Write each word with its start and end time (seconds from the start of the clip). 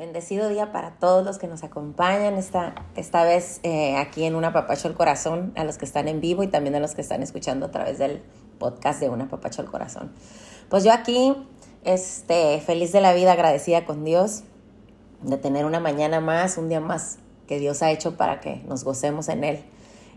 Bendecido 0.00 0.48
día 0.48 0.72
para 0.72 0.92
todos 0.92 1.26
los 1.26 1.36
que 1.36 1.46
nos 1.46 1.62
acompañan 1.62 2.38
esta, 2.38 2.74
esta 2.96 3.22
vez 3.22 3.60
eh, 3.64 3.98
aquí 3.98 4.24
en 4.24 4.34
Una 4.34 4.50
Papacho 4.50 4.88
el 4.88 4.94
Corazón, 4.94 5.52
a 5.56 5.64
los 5.64 5.76
que 5.76 5.84
están 5.84 6.08
en 6.08 6.22
vivo 6.22 6.42
y 6.42 6.46
también 6.46 6.74
a 6.74 6.80
los 6.80 6.94
que 6.94 7.02
están 7.02 7.22
escuchando 7.22 7.66
a 7.66 7.70
través 7.70 7.98
del 7.98 8.22
podcast 8.58 8.98
de 8.98 9.10
Una 9.10 9.28
Papacho 9.28 9.60
el 9.60 9.68
Corazón. 9.68 10.10
Pues 10.70 10.84
yo 10.84 10.92
aquí, 10.94 11.36
este, 11.84 12.62
feliz 12.62 12.92
de 12.92 13.02
la 13.02 13.12
vida, 13.12 13.32
agradecida 13.32 13.84
con 13.84 14.02
Dios 14.02 14.44
de 15.20 15.36
tener 15.36 15.66
una 15.66 15.80
mañana 15.80 16.20
más, 16.20 16.56
un 16.56 16.70
día 16.70 16.80
más 16.80 17.18
que 17.46 17.58
Dios 17.58 17.82
ha 17.82 17.90
hecho 17.90 18.16
para 18.16 18.40
que 18.40 18.62
nos 18.66 18.84
gocemos 18.84 19.28
en 19.28 19.44
Él. 19.44 19.62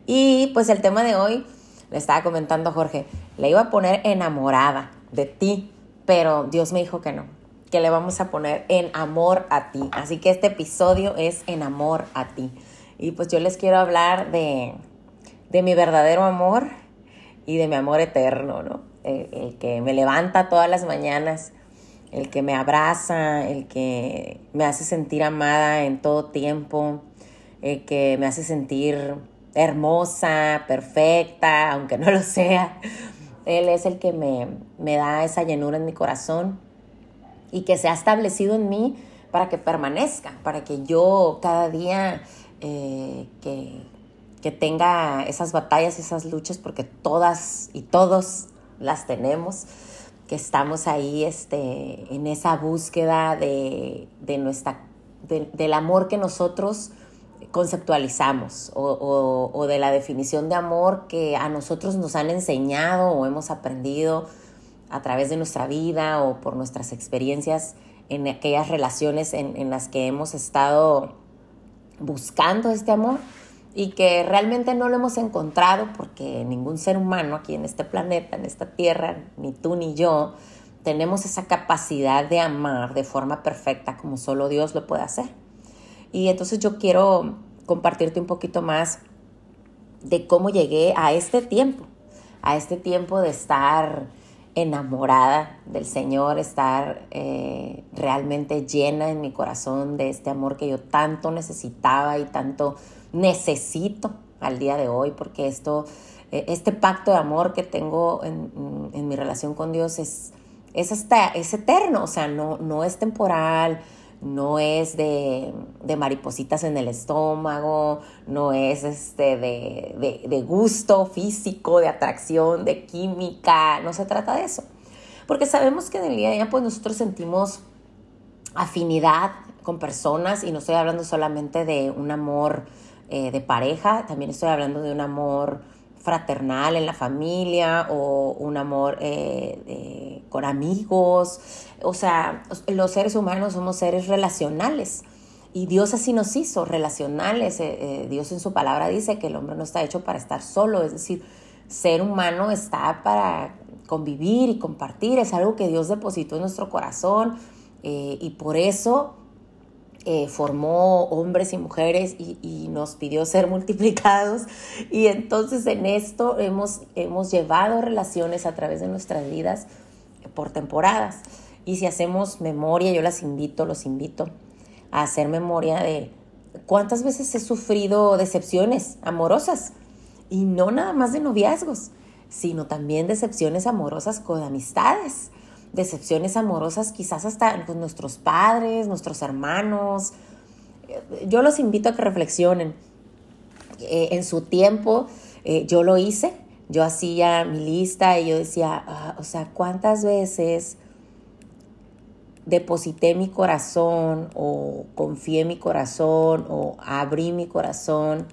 Y 0.05 0.51
pues 0.53 0.69
el 0.69 0.79
tema 0.81 1.03
de 1.03 1.17
hoy, 1.17 1.45
le 1.91 1.97
estaba 1.97 2.23
comentando 2.23 2.71
Jorge, 2.71 3.05
le 3.37 3.49
iba 3.49 3.59
a 3.59 3.69
poner 3.69 3.99
enamorada 4.05 4.91
de 5.11 5.25
ti, 5.25 5.73
pero 6.05 6.45
Dios 6.45 6.71
me 6.71 6.79
dijo 6.79 7.01
que 7.01 7.11
no, 7.11 7.25
que 7.73 7.79
le 7.79 7.89
vamos 7.89 8.21
a 8.21 8.29
poner 8.29 8.65
en 8.67 8.91
amor 8.93 9.47
a 9.49 9.71
ti. 9.71 9.89
Así 9.93 10.19
que 10.19 10.29
este 10.29 10.45
episodio 10.45 11.15
es 11.17 11.41
en 11.47 11.63
amor 11.63 12.05
a 12.13 12.35
ti. 12.35 12.51
Y 12.99 13.13
pues 13.13 13.29
yo 13.29 13.39
les 13.39 13.57
quiero 13.57 13.79
hablar 13.79 14.31
de, 14.31 14.75
de 15.49 15.63
mi 15.63 15.73
verdadero 15.73 16.23
amor 16.23 16.67
y 17.47 17.57
de 17.57 17.67
mi 17.67 17.73
amor 17.73 17.99
eterno, 17.99 18.61
¿no? 18.61 18.81
El, 19.03 19.57
que 19.57 19.81
me 19.81 19.95
levanta 19.95 20.49
todas 20.49 20.69
las 20.69 20.85
mañanas, 20.85 21.51
el 22.11 22.29
que 22.29 22.43
me 22.43 22.53
abraza, 22.53 23.49
el 23.49 23.67
que 23.67 24.39
me 24.53 24.65
hace 24.65 24.83
sentir 24.83 25.23
amada 25.23 25.85
en 25.85 25.99
todo 25.99 26.25
tiempo, 26.25 27.01
el 27.63 27.85
que 27.85 28.17
me 28.19 28.27
hace 28.27 28.43
sentir 28.43 29.15
hermosa, 29.55 30.65
perfecta, 30.67 31.71
aunque 31.71 31.97
no 31.97 32.11
lo 32.11 32.19
sea. 32.21 32.79
Él 33.47 33.67
es 33.67 33.87
el 33.87 33.97
que 33.97 34.13
me, 34.13 34.47
me 34.77 34.95
da 34.95 35.23
esa 35.23 35.41
llenura 35.41 35.77
en 35.77 35.85
mi 35.85 35.93
corazón 35.93 36.71
y 37.53 37.61
que 37.61 37.77
se 37.77 37.87
ha 37.87 37.93
establecido 37.93 38.55
en 38.55 38.67
mí 38.67 38.95
para 39.31 39.47
que 39.47 39.59
permanezca, 39.59 40.33
para 40.43 40.63
que 40.63 40.83
yo 40.83 41.37
cada 41.41 41.69
día 41.69 42.23
eh, 42.61 43.29
que, 43.41 43.83
que 44.41 44.51
tenga 44.51 45.23
esas 45.23 45.51
batallas, 45.51 45.99
esas 45.99 46.25
luchas, 46.25 46.57
porque 46.57 46.83
todas 46.83 47.69
y 47.71 47.83
todos 47.83 48.47
las 48.79 49.05
tenemos, 49.05 49.65
que 50.27 50.35
estamos 50.35 50.87
ahí 50.87 51.23
este, 51.23 52.13
en 52.13 52.25
esa 52.25 52.57
búsqueda 52.57 53.35
de, 53.35 54.07
de 54.21 54.37
nuestra, 54.39 54.79
del 55.27 55.73
amor 55.73 56.07
que 56.07 56.17
nosotros 56.17 56.89
conceptualizamos 57.51 58.71
o, 58.73 58.81
o, 58.83 59.51
o, 59.53 59.67
de 59.67 59.77
la 59.77 59.91
definición 59.91 60.49
de 60.49 60.55
amor 60.55 61.05
que 61.07 61.35
a 61.35 61.49
nosotros 61.49 61.97
nos 61.97 62.15
han 62.15 62.31
enseñado 62.31 63.11
o 63.11 63.27
hemos 63.27 63.51
aprendido 63.51 64.27
a 64.93 65.01
través 65.01 65.29
de 65.29 65.37
nuestra 65.37 65.65
vida 65.65 66.21
o 66.21 66.39
por 66.39 66.55
nuestras 66.55 66.93
experiencias 66.93 67.73
en 68.09 68.27
aquellas 68.27 68.69
relaciones 68.69 69.33
en, 69.33 69.69
las 69.71 69.87
que 69.87 70.05
hemos 70.05 70.35
estado 70.35 71.15
buscando 71.99 72.69
este 72.69 72.91
amor 72.91 73.17
y 73.73 73.89
que 73.93 74.21
realmente 74.21 74.75
no 74.75 74.89
lo 74.89 74.97
hemos 74.97 75.17
encontrado 75.17 75.87
porque 75.97 76.45
ningún 76.45 76.77
ser 76.77 76.95
humano 76.95 77.35
aquí 77.35 77.55
en 77.55 77.65
este 77.65 77.83
planeta, 77.83 78.35
en 78.35 78.45
esta 78.45 78.75
tierra, 78.75 79.17
ni 79.35 79.51
tú 79.51 79.75
ni 79.75 79.95
yo, 79.95 80.35
tenemos 80.83 81.25
esa 81.25 81.47
capacidad 81.47 82.29
de 82.29 82.39
amar 82.39 82.93
de 82.93 83.03
forma 83.03 83.41
perfecta 83.41 83.97
como 83.97 84.17
solo 84.17 84.47
Dios 84.47 84.75
lo 84.75 84.85
puede 84.85 85.01
hacer. 85.01 85.25
Y 86.11 86.27
entonces 86.27 86.59
yo 86.59 86.77
quiero 86.77 87.39
compartirte 87.65 88.19
un 88.19 88.27
poquito 88.27 88.61
más 88.61 88.99
de 90.03 90.27
cómo 90.27 90.51
llegué 90.51 90.93
a 90.95 91.13
este 91.13 91.41
tiempo, 91.41 91.87
a 92.43 92.57
este 92.57 92.77
tiempo 92.77 93.21
de 93.21 93.29
estar 93.31 94.05
enamorada 94.55 95.59
del 95.65 95.85
Señor, 95.85 96.37
estar 96.39 97.05
eh, 97.11 97.83
realmente 97.93 98.65
llena 98.65 99.09
en 99.09 99.21
mi 99.21 99.31
corazón 99.31 99.97
de 99.97 100.09
este 100.09 100.29
amor 100.29 100.57
que 100.57 100.67
yo 100.67 100.79
tanto 100.79 101.31
necesitaba 101.31 102.19
y 102.19 102.25
tanto 102.25 102.75
necesito 103.11 104.11
al 104.39 104.59
día 104.59 104.77
de 104.77 104.89
hoy, 104.89 105.11
porque 105.11 105.47
esto, 105.47 105.85
eh, 106.31 106.45
este 106.47 106.71
pacto 106.71 107.11
de 107.11 107.17
amor 107.17 107.53
que 107.53 107.63
tengo 107.63 108.23
en, 108.23 108.91
en 108.93 109.07
mi 109.07 109.15
relación 109.15 109.53
con 109.55 109.71
Dios 109.71 109.99
es, 109.99 110.33
es, 110.73 110.91
hasta, 110.91 111.27
es 111.29 111.53
eterno, 111.53 112.03
o 112.03 112.07
sea, 112.07 112.27
no, 112.27 112.57
no 112.57 112.83
es 112.83 112.97
temporal, 112.97 113.79
no 114.23 114.57
es 114.57 114.95
de, 114.95 115.53
maripositas 115.97 116.63
en 116.63 116.77
el 116.77 116.87
estómago, 116.87 117.99
no 118.25 118.53
es 118.53 118.83
este 118.83 119.37
de, 119.37 120.45
gusto 120.47 121.05
físico, 121.05 121.79
de 121.79 121.87
atracción, 121.87 122.65
de 122.65 122.85
química, 122.85 123.81
no 123.81 123.93
se 123.93 124.05
trata 124.05 124.35
de 124.35 124.45
eso. 124.45 124.63
Porque 125.27 125.45
sabemos 125.45 125.89
que 125.89 125.99
en 125.99 126.05
el 126.05 126.15
día 126.15 126.29
a 126.29 126.31
día 126.33 126.49
pues 126.49 126.63
nosotros 126.63 126.95
sentimos 126.95 127.61
afinidad 128.55 129.31
con 129.63 129.79
personas 129.79 130.43
y 130.43 130.51
no 130.51 130.59
estoy 130.59 130.75
hablando 130.75 131.03
solamente 131.03 131.65
de 131.65 131.91
un 131.91 132.11
amor 132.11 132.65
eh, 133.09 133.31
de 133.31 133.41
pareja, 133.41 134.05
también 134.07 134.31
estoy 134.31 134.49
hablando 134.49 134.81
de 134.81 134.91
un 134.91 135.01
amor 135.01 135.61
fraternal 136.03 136.75
en 136.75 136.85
la 136.85 136.93
familia 136.93 137.87
o 137.89 138.35
un 138.37 138.57
amor 138.57 138.97
eh, 138.99 140.21
con 140.29 140.43
amigos. 140.45 141.39
O 141.81 141.93
sea, 141.93 142.43
los 142.67 142.91
seres 142.91 143.15
humanos 143.15 143.53
somos 143.53 143.77
seres 143.77 144.07
relacionales. 144.07 145.03
Y 145.53 145.67
Dios 145.67 145.93
así 145.93 146.11
nos 146.13 146.35
hizo, 146.35 146.65
relacionales. 146.65 147.59
Eh, 147.59 147.77
eh, 147.79 148.07
Dios 148.09 148.31
en 148.33 148.39
su 148.39 148.51
palabra 148.53 148.89
dice 148.89 149.17
que 149.17 149.27
el 149.27 149.35
hombre 149.35 149.55
no 149.55 149.63
está 149.63 149.81
hecho 149.81 150.03
para 150.03 150.19
estar 150.19 150.41
solo, 150.41 150.83
es 150.83 150.91
decir, 150.91 151.23
ser 151.67 152.01
humano 152.01 152.51
está 152.51 153.01
para 153.03 153.55
convivir 153.87 154.49
y 154.49 154.59
compartir, 154.59 155.19
es 155.19 155.33
algo 155.33 155.55
que 155.55 155.67
Dios 155.67 155.87
depositó 155.87 156.35
en 156.35 156.41
nuestro 156.41 156.69
corazón 156.69 157.37
y 157.83 158.29
por 158.39 158.55
eso 158.55 159.15
eh, 160.05 160.27
formó 160.27 161.05
hombres 161.05 161.53
y 161.53 161.57
mujeres 161.57 162.15
y, 162.19 162.67
nos 162.69 162.95
pidió 162.95 163.25
ser 163.25 163.47
multiplicados. 163.47 164.43
Y 164.91 165.07
entonces 165.07 165.65
en 165.67 165.85
esto 165.85 166.39
hemos, 166.39 166.81
hemos 166.95 167.31
llevado 167.31 167.81
relaciones 167.81 168.45
a 168.45 168.55
través 168.55 168.81
de 168.81 168.87
nuestras 168.87 169.29
vidas 169.29 169.67
por 170.33 170.49
temporadas. 170.49 171.19
Y 171.65 171.77
si 171.77 171.85
hacemos 171.85 172.41
memoria, 172.41 172.91
yo 172.91 173.01
las 173.01 173.21
invito, 173.21 173.65
los 173.65 173.85
invito 173.85 174.29
a 174.91 175.03
hacer 175.03 175.29
memoria 175.29 175.81
de 175.81 176.11
cuántas 176.65 177.03
veces 177.03 177.33
he 177.35 177.39
sufrido 177.39 178.17
decepciones 178.17 178.97
amorosas. 179.03 179.73
Y 180.29 180.45
no 180.45 180.71
nada 180.71 180.93
más 180.93 181.13
de 181.13 181.19
noviazgos, 181.19 181.91
sino 182.29 182.65
también 182.65 183.07
decepciones 183.07 183.67
amorosas 183.67 184.19
con 184.19 184.41
amistades 184.41 185.31
decepciones 185.73 186.37
amorosas, 186.37 186.91
quizás 186.91 187.25
hasta 187.25 187.65
con 187.65 187.79
nuestros 187.79 188.17
padres, 188.17 188.87
nuestros 188.87 189.21
hermanos. 189.21 190.13
Yo 191.27 191.41
los 191.41 191.59
invito 191.59 191.89
a 191.89 191.95
que 191.95 192.01
reflexionen. 192.01 192.73
Eh, 193.79 194.09
en 194.11 194.23
su 194.23 194.41
tiempo 194.41 195.07
eh, 195.43 195.65
yo 195.65 195.83
lo 195.83 195.97
hice, 195.97 196.31
yo 196.69 196.83
hacía 196.83 197.43
mi 197.43 197.59
lista 197.59 198.19
y 198.19 198.29
yo 198.29 198.37
decía, 198.37 198.83
ah, 198.87 199.15
o 199.17 199.23
sea, 199.23 199.49
¿cuántas 199.53 200.05
veces 200.05 200.77
deposité 202.45 203.15
mi 203.15 203.29
corazón 203.29 204.29
o 204.35 204.85
confié 204.95 205.43
mi 205.43 205.57
corazón 205.57 206.45
o 206.49 206.77
abrí 206.79 207.31
mi 207.31 207.47
corazón 207.47 208.27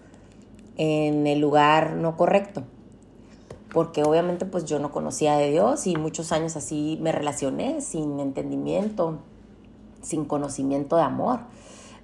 en 0.76 1.26
el 1.26 1.40
lugar 1.40 1.96
no 1.96 2.16
correcto? 2.16 2.62
Porque 3.72 4.02
obviamente 4.02 4.44
pues 4.46 4.64
yo 4.64 4.78
no 4.78 4.90
conocía 4.90 5.36
de 5.36 5.50
Dios 5.50 5.86
y 5.86 5.96
muchos 5.96 6.32
años 6.32 6.56
así 6.56 6.98
me 7.00 7.12
relacioné 7.12 7.80
sin 7.80 8.20
entendimiento, 8.20 9.18
sin 10.02 10.24
conocimiento 10.24 10.96
de 10.96 11.02
amor, 11.02 11.40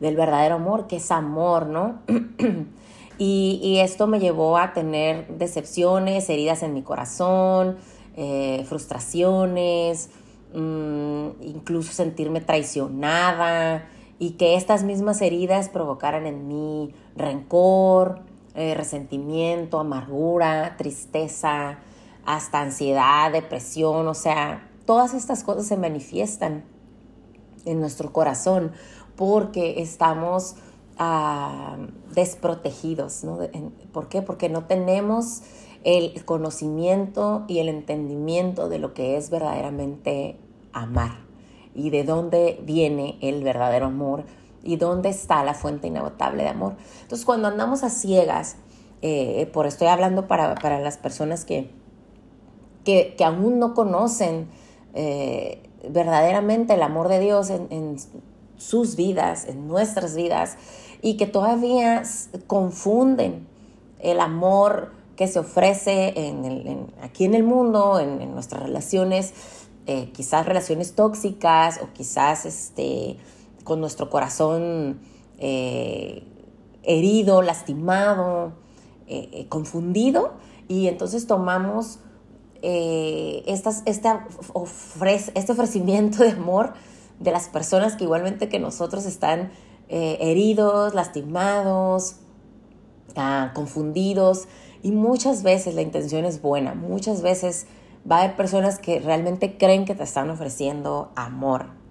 del 0.00 0.16
verdadero 0.16 0.56
amor, 0.56 0.86
que 0.86 0.96
es 0.96 1.10
amor, 1.10 1.66
¿no? 1.66 2.00
y, 3.18 3.78
esto 3.80 4.06
me 4.06 4.20
llevó 4.20 4.58
a 4.58 4.72
tener 4.72 5.26
decepciones, 5.28 6.28
heridas 6.28 6.62
en 6.62 6.74
mi 6.74 6.82
corazón, 6.82 7.78
eh, 8.16 8.64
frustraciones, 8.68 10.10
mm, 10.54 11.42
incluso 11.42 11.92
sentirme 11.92 12.40
traicionada 12.40 13.88
y 14.18 14.32
que 14.32 14.56
estas 14.56 14.84
mismas 14.84 15.20
heridas 15.20 15.68
provocaran 15.68 16.26
en 16.26 16.46
mí 16.46 16.94
rencor, 17.16 18.20
eh, 18.56 18.74
resentimiento, 18.74 19.78
amargura, 19.78 20.76
tristeza, 20.76 21.78
hasta 22.24 22.60
ansiedad, 22.60 23.30
depresión, 23.30 24.08
o 24.08 24.14
sea, 24.14 24.68
todas 24.84 25.14
estas 25.14 25.44
cosas 25.44 25.66
se 25.66 25.76
manifiestan 25.76 26.64
en 27.64 27.80
nuestro 27.80 28.12
corazón 28.12 28.72
porque 29.14 29.80
estamos 29.82 30.56
ah, 30.98 31.76
desprotegidos. 32.14 33.24
¿no? 33.24 33.38
¿Por 33.92 34.08
qué? 34.08 34.22
Porque 34.22 34.48
no 34.48 34.64
tenemos 34.64 35.42
el 35.84 36.24
conocimiento 36.24 37.44
y 37.48 37.58
el 37.58 37.68
entendimiento 37.68 38.68
de 38.68 38.78
lo 38.78 38.94
que 38.94 39.16
es 39.16 39.30
verdaderamente 39.30 40.36
amar 40.72 41.18
y 41.74 41.90
de 41.90 42.04
dónde 42.04 42.60
viene 42.64 43.18
el 43.20 43.44
verdadero 43.44 43.86
amor 43.86 44.24
y 44.66 44.76
dónde 44.76 45.08
está 45.08 45.44
la 45.44 45.54
fuente 45.54 45.86
inagotable 45.86 46.42
de 46.42 46.48
amor. 46.48 46.74
Entonces, 47.02 47.24
cuando 47.24 47.48
andamos 47.48 47.84
a 47.84 47.90
ciegas, 47.90 48.56
eh, 49.02 49.48
por 49.52 49.66
estoy 49.66 49.88
hablando 49.88 50.26
para, 50.26 50.80
las 50.80 50.98
personas 50.98 51.44
que, 51.44 51.70
que, 52.84 53.16
aún 53.24 53.58
no 53.58 53.74
conocen 53.74 54.48
eh, 54.94 55.62
verdaderamente 55.88 56.74
el 56.74 56.82
amor 56.82 57.08
de 57.08 57.20
Dios 57.20 57.50
en, 57.50 57.96
sus 58.56 58.96
vidas, 58.96 59.46
en 59.46 59.68
nuestras 59.68 60.16
vidas, 60.16 60.56
y 61.02 61.18
que 61.18 61.26
todavía 61.26 62.02
confunden 62.46 63.46
el 64.00 64.18
amor 64.18 64.92
que 65.14 65.28
se 65.28 65.38
ofrece 65.38 66.14
aquí 67.02 67.26
en 67.26 67.34
el 67.34 67.42
mundo, 67.44 68.00
en, 68.00 68.32
nuestras 68.32 68.62
relaciones, 68.62 69.34
eh, 69.86 70.10
quizás 70.12 70.46
relaciones 70.46 70.94
tóxicas 70.94 71.80
o 71.82 71.92
quizás 71.92 72.46
este, 72.46 73.18
con 73.66 73.80
nuestro 73.80 74.08
corazón 74.08 75.00
eh, 75.38 76.22
herido, 76.84 77.42
lastimado, 77.42 78.52
eh, 79.08 79.46
confundido, 79.50 80.32
y 80.68 80.86
entonces 80.86 81.26
tomamos 81.26 81.98
estas, 82.62 83.82
este, 83.84 84.08
este 85.34 85.52
ofrecimiento 85.52 86.24
de 86.24 86.30
amor 86.30 86.72
de 87.20 87.30
las 87.30 87.48
personas 87.48 87.94
que 87.94 88.04
igualmente 88.04 88.48
que 88.48 88.58
nosotros 88.58 89.04
están 89.04 89.52
heridos, 89.88 90.94
lastimados, 90.94 92.16
ah, 93.14 93.52
confundidos, 93.54 94.48
y 94.82 94.90
muchas 94.92 95.42
veces 95.42 95.74
la 95.74 95.82
intención 95.82 96.24
es 96.24 96.40
buena, 96.40 96.74
muchas 96.74 97.22
veces 97.22 97.66
va 98.10 98.18
a 98.18 98.24
haber 98.24 98.36
personas 98.36 98.78
que 98.78 99.00
realmente 99.00 99.58
creen 99.58 99.84
que 99.84 99.94
te 99.94 100.04
están 100.04 100.30
ofreciendo 100.30 101.10
amor. 101.16 101.85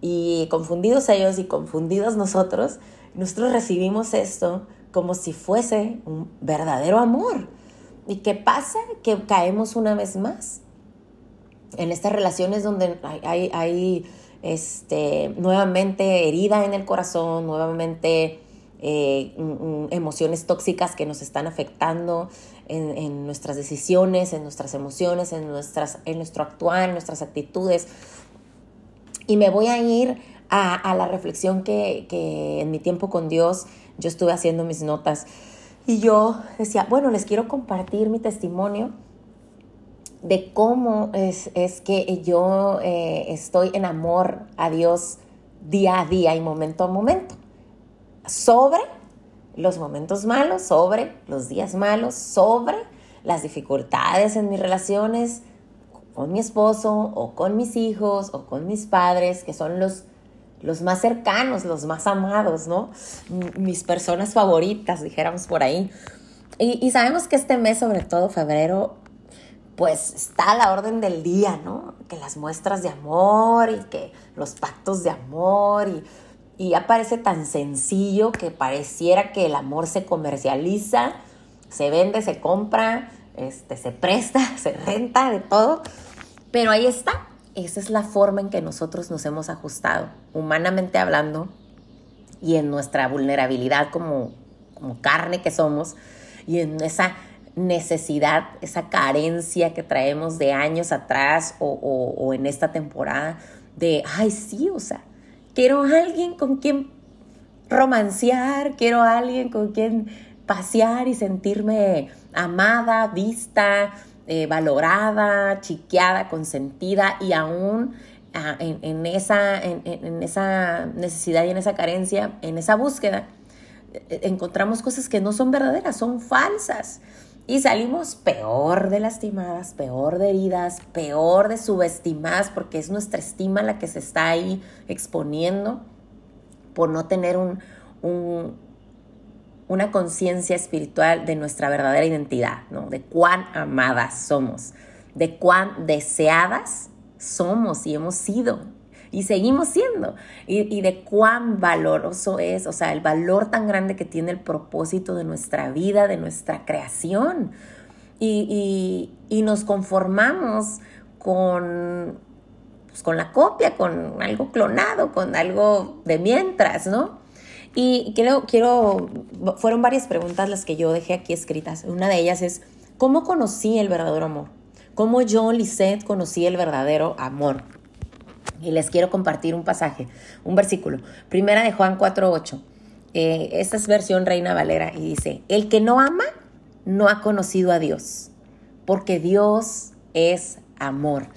Y 0.00 0.46
confundidos 0.50 1.08
ellos 1.08 1.38
y 1.38 1.44
confundidos 1.44 2.16
nosotros, 2.16 2.78
nosotros 3.14 3.52
recibimos 3.52 4.14
esto 4.14 4.66
como 4.92 5.14
si 5.14 5.32
fuese 5.32 6.00
un 6.04 6.30
verdadero 6.40 6.98
amor. 6.98 7.48
¿Y 8.06 8.16
qué 8.16 8.34
pasa? 8.34 8.78
Que 9.02 9.22
caemos 9.26 9.76
una 9.76 9.94
vez 9.94 10.16
más 10.16 10.62
en 11.76 11.92
estas 11.92 12.12
relaciones 12.12 12.62
donde 12.62 12.98
hay, 13.24 13.50
hay, 13.52 14.06
este, 14.42 15.34
nuevamente 15.36 16.28
herida 16.28 16.64
en 16.64 16.72
el 16.72 16.84
corazón, 16.84 17.46
nuevamente 17.46 18.40
eh, 18.80 19.34
emociones 19.90 20.46
tóxicas 20.46 20.94
que 20.94 21.04
nos 21.04 21.20
están 21.20 21.46
afectando 21.46 22.30
en, 22.68 23.26
nuestras 23.26 23.56
decisiones, 23.56 24.32
en 24.32 24.42
nuestras 24.42 24.74
emociones, 24.74 25.32
en, 25.32 25.48
nuestras, 25.48 25.98
en 26.04 26.16
nuestro 26.16 26.44
actuar, 26.44 26.88
en 26.88 26.92
nuestras 26.92 27.22
actitudes. 27.22 27.88
Y 29.28 29.36
me 29.36 29.50
voy 29.50 29.68
a 29.68 29.78
ir 29.78 30.20
a, 30.50 30.94
la 30.96 31.06
reflexión 31.06 31.62
que, 31.62 32.06
que, 32.08 32.60
en 32.62 32.72
mi 32.72 32.80
tiempo 32.80 33.10
con 33.10 33.28
Dios 33.28 33.66
yo 33.98 34.08
estuve 34.08 34.32
haciendo 34.32 34.64
mis 34.64 34.82
notas. 34.82 35.26
Y 35.86 36.00
yo 36.00 36.40
decía, 36.58 36.86
bueno, 36.90 37.10
les 37.10 37.24
quiero 37.24 37.46
compartir 37.46 38.08
mi 38.08 38.18
testimonio 38.18 38.90
de 40.22 40.52
cómo 40.52 41.10
es, 41.14 41.50
es 41.54 41.80
que 41.80 42.22
yo 42.22 42.80
eh, 42.82 43.26
estoy 43.28 43.70
en 43.74 43.84
amor 43.84 44.40
a 44.56 44.70
Dios 44.70 45.18
día 45.60 46.00
a 46.00 46.06
día 46.06 46.34
y 46.34 46.40
momento 46.40 46.84
a 46.84 46.88
momento 46.88 47.34
sobre 48.26 48.80
los 49.56 49.78
momentos 49.78 50.24
malos, 50.24 50.62
sobre 50.62 51.12
los 51.26 51.48
días 51.48 51.74
malos, 51.74 52.14
sobre 52.14 52.76
las 53.24 53.42
dificultades 53.42 54.36
en 54.36 54.48
mis 54.48 54.60
relaciones 54.60 55.42
con 56.18 56.32
mi 56.32 56.40
esposo 56.40 57.12
o 57.14 57.36
con 57.36 57.56
mis 57.56 57.76
hijos 57.76 58.30
o 58.32 58.46
con 58.46 58.66
mis 58.66 58.86
padres, 58.86 59.44
que 59.44 59.52
son 59.52 59.78
los, 59.78 60.02
los 60.62 60.82
más 60.82 61.00
cercanos, 61.00 61.64
los 61.64 61.84
más 61.84 62.08
amados, 62.08 62.66
¿no? 62.66 62.90
Mis 63.56 63.84
personas 63.84 64.34
favoritas, 64.34 65.00
dijéramos 65.00 65.46
por 65.46 65.62
ahí. 65.62 65.92
Y, 66.58 66.84
y 66.84 66.90
sabemos 66.90 67.28
que 67.28 67.36
este 67.36 67.56
mes, 67.56 67.78
sobre 67.78 68.00
todo 68.00 68.30
febrero, 68.30 68.96
pues 69.76 70.12
está 70.12 70.50
a 70.50 70.56
la 70.56 70.72
orden 70.72 71.00
del 71.00 71.22
día, 71.22 71.60
¿no? 71.64 71.94
Que 72.08 72.16
las 72.16 72.36
muestras 72.36 72.82
de 72.82 72.88
amor 72.88 73.70
y 73.70 73.84
que 73.84 74.10
los 74.34 74.56
pactos 74.56 75.04
de 75.04 75.10
amor 75.10 75.86
y 75.86 76.02
y 76.60 76.70
ya 76.70 76.88
parece 76.88 77.18
tan 77.18 77.46
sencillo 77.46 78.32
que 78.32 78.50
pareciera 78.50 79.30
que 79.30 79.46
el 79.46 79.54
amor 79.54 79.86
se 79.86 80.04
comercializa, 80.04 81.12
se 81.68 81.88
vende, 81.88 82.20
se 82.20 82.40
compra, 82.40 83.12
este, 83.36 83.76
se 83.76 83.92
presta, 83.92 84.40
se 84.58 84.72
renta, 84.72 85.30
de 85.30 85.38
todo. 85.38 85.82
Pero 86.50 86.70
ahí 86.70 86.86
está. 86.86 87.26
Esa 87.54 87.80
es 87.80 87.90
la 87.90 88.02
forma 88.02 88.40
en 88.40 88.50
que 88.50 88.62
nosotros 88.62 89.10
nos 89.10 89.24
hemos 89.26 89.48
ajustado, 89.48 90.10
humanamente 90.32 90.98
hablando, 90.98 91.48
y 92.40 92.54
en 92.56 92.70
nuestra 92.70 93.08
vulnerabilidad 93.08 93.90
como, 93.90 94.32
como 94.74 95.00
carne 95.00 95.42
que 95.42 95.50
somos, 95.50 95.96
y 96.46 96.60
en 96.60 96.80
esa 96.80 97.16
necesidad, 97.56 98.44
esa 98.60 98.88
carencia 98.88 99.74
que 99.74 99.82
traemos 99.82 100.38
de 100.38 100.52
años 100.52 100.92
atrás 100.92 101.56
o, 101.58 101.72
o 102.16 102.32
en 102.32 102.46
esta 102.46 102.70
temporada 102.70 103.38
de, 103.76 104.04
ay, 104.16 104.30
sí, 104.30 104.68
o 104.70 104.78
sea, 104.78 105.02
quiero 105.54 105.82
a 105.82 106.02
alguien 106.02 106.34
con 106.34 106.58
quien 106.58 106.90
romancear, 107.68 108.76
quiero 108.76 109.02
a 109.02 109.18
alguien 109.18 109.50
con 109.50 109.72
quien 109.72 110.06
pasear 110.46 111.08
y 111.08 111.14
sentirme 111.14 112.08
amada, 112.32 113.08
vista, 113.08 113.92
eh, 114.30 114.46
valorada, 114.46 115.62
chiqueada, 115.62 116.28
consentida 116.28 117.16
y 117.18 117.32
aún 117.32 117.94
ah, 118.34 118.56
en, 118.60 119.06
esa, 119.06 119.58
en, 119.62 120.22
esa 120.22 120.84
necesidad 120.84 121.44
y 121.44 121.50
en 121.50 121.56
esa 121.56 121.74
carencia, 121.74 122.32
en 122.42 122.58
esa 122.58 122.76
búsqueda, 122.76 123.28
eh, 123.94 124.20
encontramos 124.24 124.82
cosas 124.82 125.08
que 125.08 125.22
no 125.22 125.32
son 125.32 125.50
verdaderas, 125.50 125.96
son 125.96 126.20
falsas. 126.20 127.00
Y 127.46 127.60
salimos 127.60 128.16
peor 128.16 128.90
de 128.90 129.00
lastimadas, 129.00 129.72
peor 129.72 130.18
de 130.18 130.28
heridas, 130.28 130.80
peor 130.92 131.48
de 131.48 131.56
subestimadas, 131.56 132.50
porque 132.50 132.78
es 132.78 132.90
nuestra 132.90 133.20
estima 133.20 133.62
la 133.62 133.78
que 133.78 133.86
se 133.86 133.98
está 133.98 134.28
ahí 134.28 134.62
exponiendo 134.88 135.80
por 136.74 136.90
no 136.90 137.06
tener 137.06 137.38
un, 137.38 137.60
una 139.68 139.90
conciencia 139.90 140.56
espiritual 140.56 141.26
de 141.26 141.36
nuestra 141.36 141.68
verdadera 141.68 142.04
identidad, 142.04 142.62
¿no? 142.70 142.88
de 142.88 143.02
cuán 143.02 143.46
amadas 143.54 144.18
somos, 144.18 144.72
de 145.14 145.36
cuán 145.36 145.86
deseadas 145.86 146.90
somos 147.18 147.86
y 147.86 147.94
hemos 147.94 148.14
sido 148.14 148.78
y 149.10 149.22
seguimos 149.22 149.68
siendo, 149.68 150.14
y, 150.46 150.80
de 150.80 151.00
cuán 151.00 151.60
valoroso 151.60 152.38
es, 152.38 152.66
o 152.66 152.72
sea, 152.72 152.92
el 152.92 153.00
valor 153.00 153.50
tan 153.50 153.66
grande 153.66 153.96
que 153.96 154.04
tiene 154.04 154.30
el 154.30 154.40
propósito 154.40 155.14
de 155.14 155.24
nuestra 155.24 155.70
vida, 155.70 156.08
de 156.08 156.16
nuestra 156.16 156.64
creación. 156.64 157.52
Y, 158.20 159.14
nos 159.30 159.64
conformamos 159.64 160.80
con, 161.18 162.18
pues, 162.88 163.02
con 163.02 163.16
la 163.16 163.32
copia, 163.32 163.76
con 163.76 164.22
algo 164.22 164.52
clonado, 164.52 165.12
con 165.12 165.36
algo 165.36 166.02
de 166.04 166.18
mientras, 166.18 166.86
¿no? 166.86 167.17
Y 167.80 168.12
quiero, 168.16 168.44
quiero, 168.44 169.08
fueron 169.58 169.82
varias 169.82 170.08
preguntas 170.08 170.48
las 170.48 170.64
que 170.64 170.74
yo 170.74 170.90
dejé 170.92 171.14
aquí 171.14 171.32
escritas. 171.32 171.84
Una 171.86 172.08
de 172.08 172.18
ellas 172.18 172.42
es, 172.42 172.60
¿cómo 172.96 173.22
conocí 173.22 173.78
el 173.78 173.88
verdadero 173.88 174.26
amor? 174.26 174.48
¿Cómo 174.96 175.22
yo, 175.22 175.52
Lisette, 175.52 176.02
conocí 176.02 176.44
el 176.44 176.56
verdadero 176.56 177.14
amor? 177.20 177.62
Y 178.60 178.72
les 178.72 178.90
quiero 178.90 179.10
compartir 179.10 179.54
un 179.54 179.62
pasaje, 179.62 180.08
un 180.42 180.56
versículo. 180.56 180.98
Primera 181.28 181.62
de 181.62 181.70
Juan 181.70 181.98
4.8. 181.98 182.60
Eh, 183.14 183.50
esta 183.52 183.76
es 183.76 183.86
versión 183.86 184.26
Reina 184.26 184.54
Valera 184.54 184.92
y 184.92 185.10
dice, 185.10 185.42
el 185.46 185.68
que 185.68 185.80
no 185.80 186.00
ama 186.00 186.24
no 186.84 187.08
ha 187.08 187.20
conocido 187.20 187.70
a 187.70 187.78
Dios, 187.78 188.32
porque 188.86 189.20
Dios 189.20 189.92
es 190.14 190.58
amor. 190.80 191.28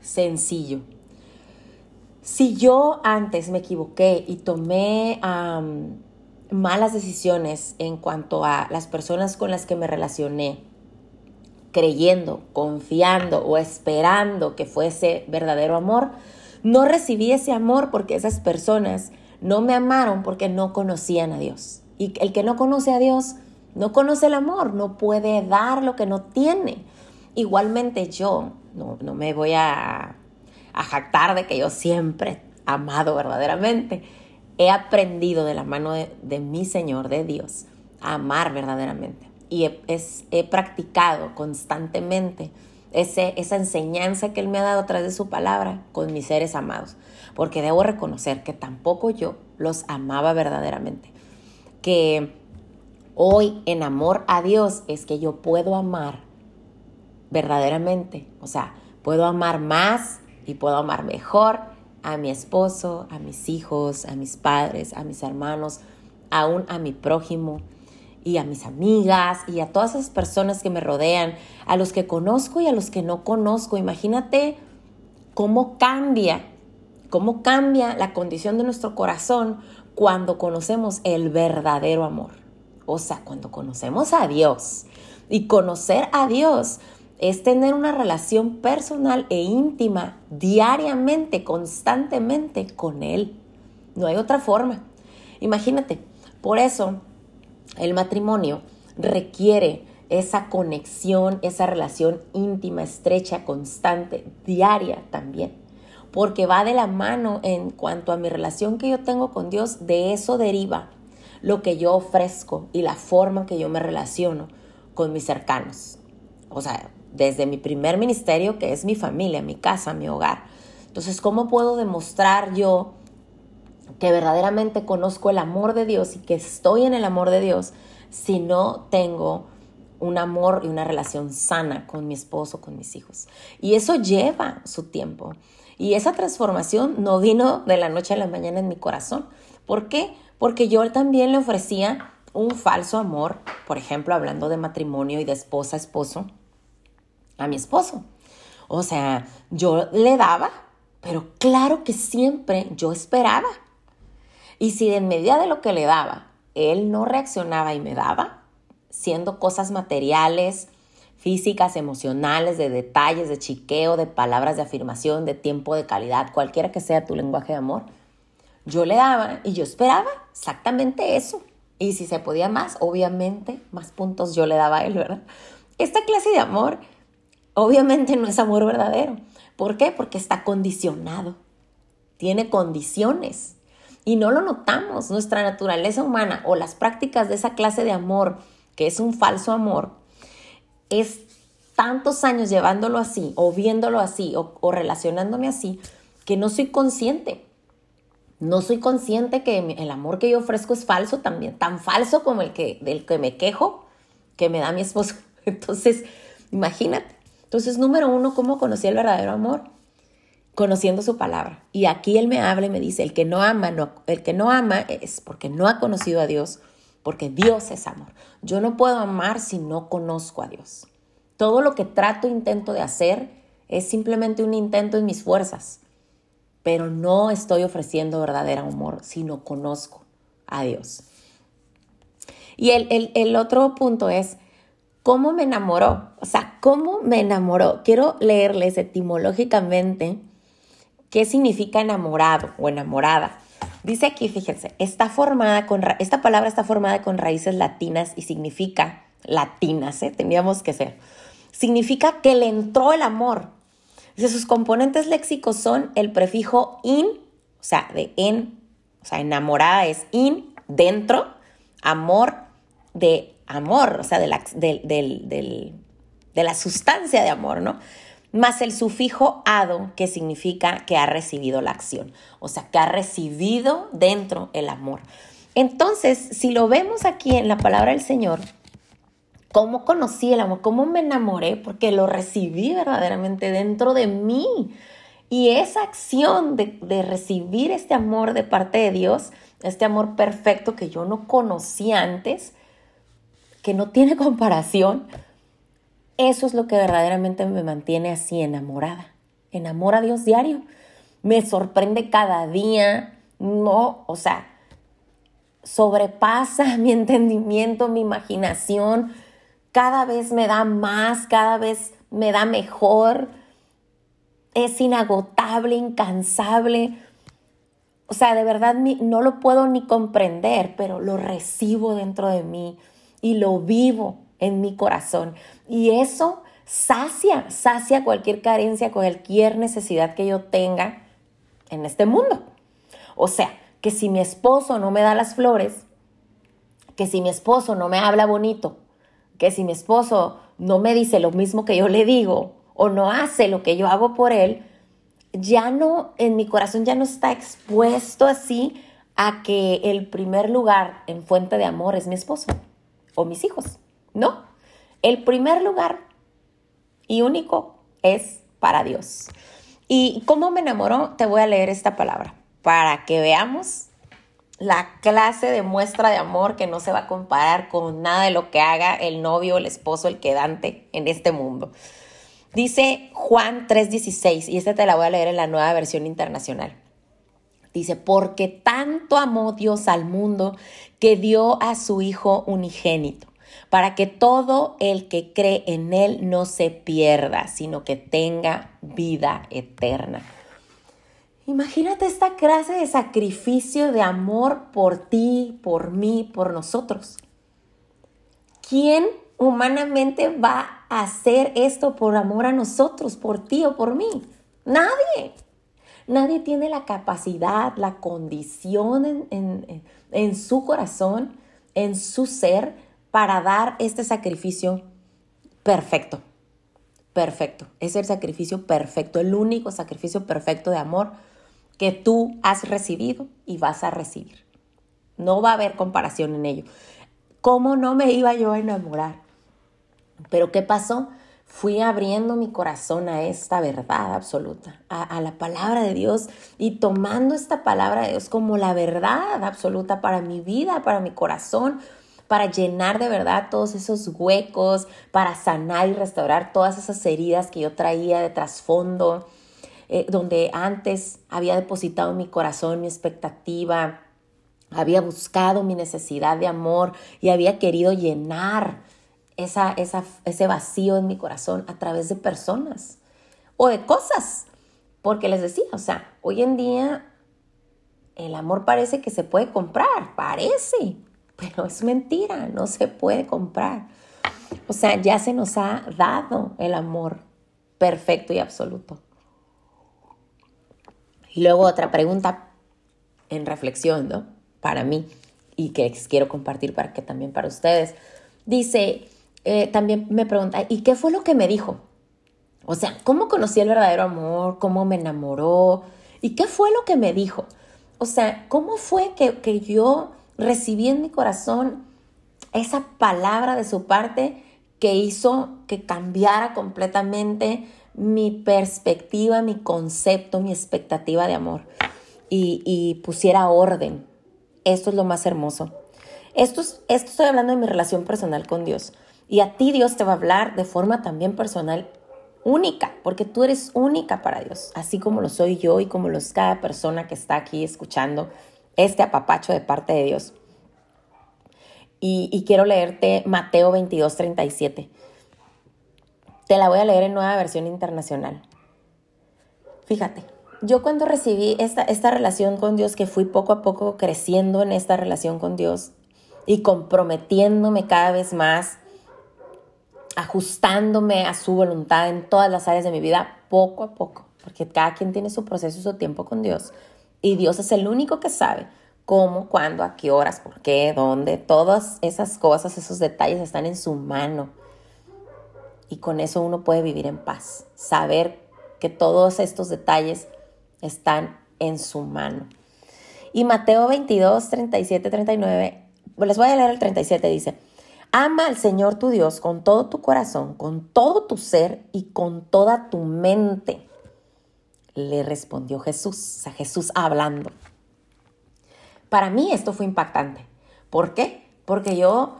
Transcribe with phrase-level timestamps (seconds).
[0.00, 0.82] Sencillo.
[2.22, 5.20] Si yo antes me equivoqué y tomé
[6.50, 10.60] malas decisiones en cuanto a las personas con las que me relacioné,
[11.72, 16.10] creyendo, confiando o esperando que fuese verdadero amor,
[16.62, 19.10] no recibí ese amor porque esas personas
[19.40, 21.82] no me amaron porque no conocían a Dios.
[21.98, 23.34] Y el que no conoce a Dios
[23.74, 26.84] no conoce el amor, no puede dar lo que no tiene.
[27.34, 30.16] Igualmente yo no, me voy a,
[30.72, 34.02] a jactar de que yo siempre he amado verdaderamente.
[34.58, 37.66] He aprendido de la mano de, mi Señor, de Dios,
[38.00, 39.28] a amar verdaderamente.
[39.48, 39.68] Y
[40.30, 42.50] he practicado constantemente
[42.92, 46.54] esa enseñanza que Él me ha dado a través de su palabra con mis seres
[46.54, 46.96] amados.
[47.34, 51.10] Porque debo reconocer que tampoco yo los amaba verdaderamente.
[51.80, 52.34] Que
[53.14, 56.20] hoy en amor a Dios es que yo puedo amar
[57.30, 58.26] verdaderamente.
[58.40, 61.60] O sea, puedo amar más y puedo amar mejor
[62.02, 65.80] a mi esposo, a mis hijos, a mis padres, a mis hermanos,
[66.30, 67.60] aún a mi prójimo
[68.24, 71.34] y a mis amigas y a todas esas personas que me rodean,
[71.66, 73.76] a los que conozco y a los que no conozco.
[73.76, 74.56] Imagínate
[75.34, 76.44] cómo cambia,
[77.10, 79.58] cómo cambia la condición de nuestro corazón
[79.94, 82.32] cuando conocemos el verdadero amor.
[82.86, 84.86] O sea, cuando conocemos a Dios.
[85.28, 86.80] Y conocer a Dios
[87.22, 93.38] es tener una relación personal e íntima diariamente, constantemente con Él.
[93.94, 94.82] No hay otra forma.
[95.38, 96.00] Imagínate,
[96.40, 96.96] por eso
[97.78, 98.62] el matrimonio
[98.98, 105.54] requiere esa conexión, esa relación íntima, estrecha, constante, diaria también.
[106.10, 109.86] Porque va de la mano en cuanto a mi relación que yo tengo con Dios,
[109.86, 110.90] de eso deriva
[111.40, 114.48] lo que yo ofrezco y la forma que yo me relaciono
[114.94, 115.98] con mis cercanos.
[116.48, 120.44] O sea, desde mi primer ministerio, que es mi familia, mi casa, mi hogar.
[120.86, 122.94] Entonces, ¿cómo puedo demostrar yo
[123.98, 127.72] que verdaderamente conozco el amor de Dios y que estoy en el amor de Dios
[128.10, 129.46] si no tengo
[130.00, 133.28] un amor y una relación sana con mi esposo, con mis hijos?
[133.60, 135.34] Y eso lleva su tiempo.
[135.78, 139.26] Y esa transformación no vino de la noche a la mañana en mi corazón.
[139.66, 140.14] ¿Por qué?
[140.38, 145.32] Porque yo también le ofrecía un falso amor, por ejemplo, hablando de matrimonio y de
[145.32, 146.26] esposa, esposo,
[147.38, 148.04] a mi esposo.
[148.68, 150.50] O sea, yo le daba,
[151.00, 153.48] pero claro que siempre yo esperaba.
[154.58, 158.42] Y si en medida de lo que le daba, él no reaccionaba y me daba,
[158.90, 160.68] siendo cosas materiales,
[161.16, 166.72] físicas, emocionales, de detalles, de chiqueo, de palabras de afirmación, de tiempo de calidad, cualquiera
[166.72, 167.84] que sea tu lenguaje de amor,
[168.64, 171.42] yo le daba y yo esperaba exactamente eso.
[171.78, 175.22] Y si se podía más, obviamente, más puntos yo le daba a él, ¿verdad?
[175.78, 176.78] Esta clase de amor
[177.54, 179.16] Obviamente no es amor verdadero.
[179.56, 179.92] ¿Por qué?
[179.92, 181.36] Porque está condicionado.
[182.16, 183.56] Tiene condiciones.
[184.04, 185.10] Y no lo notamos.
[185.10, 188.38] Nuestra naturaleza humana o las prácticas de esa clase de amor,
[188.74, 189.92] que es un falso amor,
[190.88, 191.20] es
[191.74, 195.80] tantos años llevándolo así, o viéndolo así, o, relacionándome así,
[196.24, 197.44] que no soy consciente.
[198.40, 202.42] No soy consciente que el amor que yo ofrezco es falso también, tan falso como
[202.42, 203.86] el que del que me quejo
[204.36, 205.14] que me da mi esposo.
[205.44, 206.04] Entonces,
[206.50, 207.21] imagínate.
[207.52, 209.64] Entonces, número uno, ¿cómo conocí el verdadero amor?
[210.54, 211.62] Conociendo su palabra.
[211.70, 213.74] Y aquí él me habla y me dice, el que no ama,
[214.06, 216.60] el que no ama es porque no ha conocido a Dios,
[217.02, 218.08] porque Dios es amor.
[218.40, 220.86] Yo no puedo amar si no conozco a Dios.
[221.36, 223.28] Todo lo que trato, intento de hacer,
[223.68, 225.80] es simplemente un intento en mis fuerzas,
[226.62, 230.06] pero no estoy ofreciendo verdadero amor si no conozco
[230.46, 231.02] a Dios.
[232.56, 234.38] Y el otro punto es,
[235.02, 236.10] ¿Cómo me enamoró?
[236.20, 237.82] O sea, ¿cómo me enamoró?
[237.84, 240.18] Quiero leerles etimológicamente
[241.10, 243.38] qué significa enamorado o enamorada.
[243.82, 249.02] Dice aquí, fíjense, está formada con, esta palabra está formada con raíces latinas y significa,
[249.24, 250.12] latinas, ¿eh?
[250.16, 250.96] teníamos que ser,
[251.50, 253.48] significa que le entró el amor.
[254.16, 258.60] Dice, sus componentes léxicos son el prefijo in, o sea, de en,
[259.02, 261.26] o sea, enamorada es in, dentro,
[261.82, 262.34] amor
[262.94, 265.72] de amor, o sea, de la, de
[266.34, 267.78] la sustancia de amor, ¿no?
[268.32, 272.86] Más el sufijo ado, que significa que ha recibido la acción, o sea, que ha
[272.86, 275.00] recibido dentro el amor.
[275.54, 278.40] Entonces, si lo vemos aquí en la palabra del Señor,
[279.52, 280.62] ¿cómo conocí el amor?
[280.62, 281.56] ¿Cómo me enamoré?
[281.56, 284.46] Porque lo recibí verdaderamente dentro de mí.
[285.28, 289.30] Y esa acción de, de recibir este amor de parte de Dios,
[289.62, 292.54] este amor perfecto que yo no conocía antes,
[293.62, 295.06] que no tiene comparación,
[296.18, 299.06] eso es lo que verdaderamente me mantiene así enamorada.
[299.50, 300.62] Enamora a Dios diario.
[301.22, 303.18] Me sorprende cada día.
[303.38, 304.46] No, o sea,
[305.62, 309.12] sobrepasa mi entendimiento, mi imaginación.
[309.72, 313.28] Cada vez me da más, cada vez me da mejor.
[314.54, 316.98] Es inagotable, incansable.
[318.06, 322.76] O sea, de verdad no lo puedo ni comprender, pero lo recibo dentro de mí
[323.22, 325.34] y lo vivo en mi corazón.
[325.66, 331.04] Y eso sacia, sacia cualquier carencia, cualquier necesidad que yo tenga
[331.70, 332.42] en este mundo.
[333.16, 335.86] O sea, que si mi esposo no me da las flores,
[336.96, 338.76] que si mi esposo no me habla bonito,
[339.38, 343.10] que si mi esposo no me dice lo mismo que yo le digo o no
[343.10, 344.62] hace lo que yo hago por él,
[345.32, 348.82] ya no, en mi corazón ya no está expuesto así
[349.14, 352.48] a que el primer lugar en fuente de amor es mi esposo
[353.14, 353.78] o mis hijos.
[354.14, 354.44] No,
[355.02, 356.00] el primer lugar
[357.06, 359.28] y único es para Dios.
[359.88, 361.14] ¿Y cómo me enamoró?
[361.16, 363.88] Te voy a leer esta palabra para que veamos
[364.58, 368.30] la clase de muestra de amor que no se va a comparar con nada de
[368.30, 371.72] lo que haga el novio, el esposo, el quedante en este mundo.
[372.54, 376.76] Dice Juan 3:16, y esta te la voy a leer en la nueva versión internacional.
[377.74, 380.56] Dice, porque tanto amó Dios al mundo
[380.98, 383.28] que dio a su Hijo unigénito,
[383.70, 389.46] para que todo el que cree en Él no se pierda, sino que tenga vida
[389.50, 390.22] eterna.
[391.46, 397.16] Imagínate esta clase de sacrificio de amor por ti, por mí, por nosotros.
[398.68, 399.06] ¿Quién
[399.38, 404.22] humanamente va a hacer esto por amor a nosotros, por ti o por mí?
[404.64, 405.34] Nadie.
[406.12, 411.32] Nadie tiene la capacidad, la condición en, en su corazón,
[411.74, 412.74] en su ser,
[413.10, 414.82] para dar este sacrificio
[415.62, 416.20] perfecto.
[417.14, 417.66] Perfecto.
[417.80, 421.12] Es el sacrificio perfecto, el único sacrificio perfecto de amor
[421.78, 424.44] que tú has recibido y vas a recibir.
[425.16, 426.64] No va a haber comparación en ello.
[427.40, 429.16] ¿Cómo no me iba yo a enamorar?
[430.28, 431.08] Pero ¿qué pasó?
[431.52, 437.34] Fui abriendo mi corazón a esta verdad absoluta, a, la palabra de Dios y tomando
[437.34, 441.78] esta palabra de Dios como la verdad absoluta para mi vida, para mi corazón,
[442.26, 447.60] para llenar de verdad todos esos huecos, para sanar y restaurar todas esas heridas que
[447.60, 449.28] yo traía de trasfondo,
[449.90, 454.00] eh, donde antes había depositado mi corazón, mi expectativa,
[454.70, 458.78] había buscado mi necesidad de amor y había querido llenar
[459.36, 462.98] esa, ese vacío en mi corazón a través de personas
[463.56, 464.46] o de cosas.
[465.02, 467.06] Porque les decía, o sea, hoy en día
[468.14, 470.96] el amor parece que se puede comprar, parece,
[471.36, 473.88] pero es mentira, no se puede comprar.
[474.68, 477.18] O sea, ya se nos ha dado el amor
[477.78, 478.98] perfecto y absoluto.
[481.34, 482.50] Y luego otra pregunta
[483.30, 484.26] en reflexión, ¿no?
[484.60, 485.08] Para mí
[485.56, 487.94] y que quiero compartir para que también para ustedes.
[488.46, 489.08] Dice,
[489.44, 491.76] eh, también me pregunta, ¿y qué fue lo que me dijo?
[492.64, 494.58] O sea, ¿cómo conocí el verdadero amor?
[494.58, 495.82] ¿Cómo me enamoró?
[496.20, 497.46] ¿Y qué fue lo que me dijo?
[497.98, 501.84] O sea, ¿cómo fue que, que yo recibí en mi corazón
[502.52, 504.42] esa palabra de su parte
[504.78, 511.62] que hizo que cambiara completamente mi perspectiva, mi concepto, mi expectativa de amor
[512.28, 514.06] y, pusiera orden.
[514.64, 515.70] Esto es lo más hermoso.
[516.34, 518.92] Esto, esto estoy hablando de mi relación personal con Dios.
[519.32, 521.88] Y a ti Dios te va a hablar de forma también personal
[522.44, 526.18] única, porque tú eres única para Dios, así como lo soy yo y como lo
[526.18, 528.28] es cada persona que está aquí escuchando
[528.76, 530.34] este apapacho de parte de Dios.
[531.98, 534.90] Y, quiero leerte Mateo 22, 37.
[536.46, 538.42] Te la voy a leer en nueva versión internacional.
[539.86, 540.24] Fíjate,
[540.60, 544.72] yo cuando recibí esta, esta relación con Dios, que fui poco a poco creciendo en
[544.72, 545.92] esta relación con Dios
[546.44, 548.81] y comprometiéndome cada vez más,
[550.16, 554.68] ajustándome a su voluntad en todas las áreas de mi vida, poco a poco, porque
[554.68, 556.72] cada quien tiene su proceso y su tiempo con Dios.
[557.20, 558.66] Y Dios es el único que sabe
[559.04, 563.76] cómo, cuándo, a qué horas, por qué, dónde, todas esas cosas, esos detalles están en
[563.76, 564.48] su mano
[565.92, 568.38] y con eso uno puede vivir en paz, saber
[568.80, 570.26] que todos estos detalles
[570.80, 572.48] están en su mano.
[573.34, 575.84] Y Mateo 22, 37, 39,
[576.16, 577.58] les voy a leer el 37, dice,
[578.12, 582.44] ama al Señor tu Dios con todo tu corazón, con todo tu ser y con
[582.44, 583.88] toda tu mente.
[584.94, 587.50] Le respondió Jesús, a Jesús hablando.
[589.08, 590.46] Para mí esto fue impactante.
[590.90, 591.48] ¿Por qué?
[591.64, 592.38] Porque yo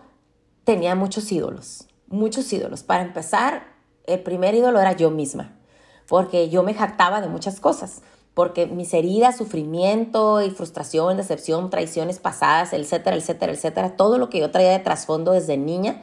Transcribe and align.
tenía 0.65 0.95
muchos 0.95 1.33
ídolos 1.33 1.89
muchos 2.13 2.53
ídolos. 2.53 2.85
Para 2.85 3.03
empezar, 3.03 3.65
el 4.07 4.23
primer 4.23 4.55
ídolo 4.55 4.79
era 4.79 4.93
yo 4.93 5.11
misma, 5.11 5.57
porque 6.07 6.49
yo 6.49 6.63
me 6.63 6.75
jactaba 6.75 7.21
de 7.21 7.29
muchas 7.29 7.59
cosas, 7.59 8.03
porque 8.35 8.67
mis 8.67 8.95
heridas, 8.95 9.37
sufrimiento 9.37 10.41
y 10.41 10.51
frustración, 10.51 11.17
decepción, 11.17 11.71
traiciones 11.71 12.19
pasadas, 12.19 12.73
etcétera, 12.73 13.17
etcétera, 13.17 13.53
etcétera, 13.53 13.97
todo 13.97 14.19
lo 14.19 14.31
que 14.31 14.41
yo 14.41 14.51
traía 14.51 14.71
de 14.71 14.79
trasfondo 14.79 15.33
desde 15.33 15.57
niña 15.57 16.03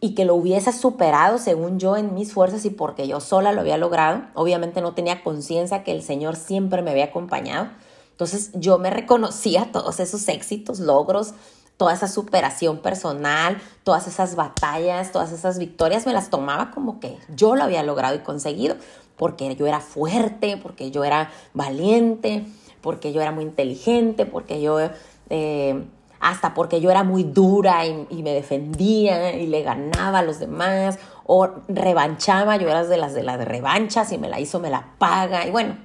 y 0.00 0.14
que 0.14 0.24
lo 0.24 0.34
hubiese 0.34 0.72
superado 0.72 1.38
según 1.38 1.78
yo 1.78 1.96
en 1.96 2.14
mis 2.14 2.32
fuerzas 2.32 2.64
y 2.64 2.70
porque 2.70 3.08
yo 3.08 3.20
sola 3.20 3.52
lo 3.52 3.60
había 3.60 3.76
logrado. 3.76 4.22
Obviamente 4.34 4.80
no 4.80 4.94
tenía 4.94 5.22
conciencia 5.22 5.82
que 5.82 5.92
el 5.92 6.02
Señor 6.02 6.36
siempre 6.36 6.82
me 6.82 6.92
había 6.92 7.06
acompañado. 7.06 7.68
Entonces 8.12 8.50
yo 8.54 8.78
me 8.78 8.90
reconocía 8.90 9.70
todos 9.72 10.00
esos 10.00 10.26
éxitos, 10.28 10.80
logros, 10.80 11.34
toda 11.76 11.94
esa 11.94 12.08
superación 12.08 12.78
personal, 12.78 13.60
todas 13.84 14.06
esas 14.08 14.34
batallas, 14.34 15.12
todas 15.12 15.32
esas 15.32 15.58
victorias, 15.58 16.06
me 16.06 16.12
las 16.12 16.30
tomaba 16.30 16.70
como 16.72 17.00
que 17.00 17.16
yo 17.34 17.54
lo 17.54 17.62
había 17.62 17.82
logrado 17.82 18.16
y 18.16 18.20
conseguido, 18.20 18.76
porque 19.18 19.54
yo 19.56 19.66
era 19.66 19.80
fuerte, 19.80 20.56
porque 20.56 20.90
yo 20.90 21.04
era 21.04 21.30
valiente, 21.52 22.44
porque 22.80 23.12
yo 23.12 23.20
era 23.20 23.32
muy 23.32 23.44
inteligente, 23.44 24.24
porque 24.24 24.62
yo, 24.62 24.78
eh, 25.28 25.84
hasta 26.20 26.54
porque 26.54 26.80
yo 26.80 26.90
era 26.90 27.02
muy 27.02 27.24
dura 27.24 27.84
y, 27.84 28.22
me 28.22 28.32
defendía 28.32 29.34
y 29.34 29.46
le 29.48 29.62
ganaba 29.62 30.20
a 30.20 30.22
los 30.22 30.38
demás, 30.38 30.98
o 31.26 31.48
revanchaba, 31.68 32.56
yo 32.56 32.68
era 32.68 32.84
de 32.84 32.96
las 32.96 33.12
de 33.12 33.24
las 33.24 33.44
revanchas 33.44 34.12
y 34.12 34.18
me 34.18 34.28
la 34.28 34.40
hizo, 34.40 34.60
me 34.60 34.70
la 34.70 34.94
paga, 34.98 35.46
y 35.46 35.50
bueno, 35.50 35.76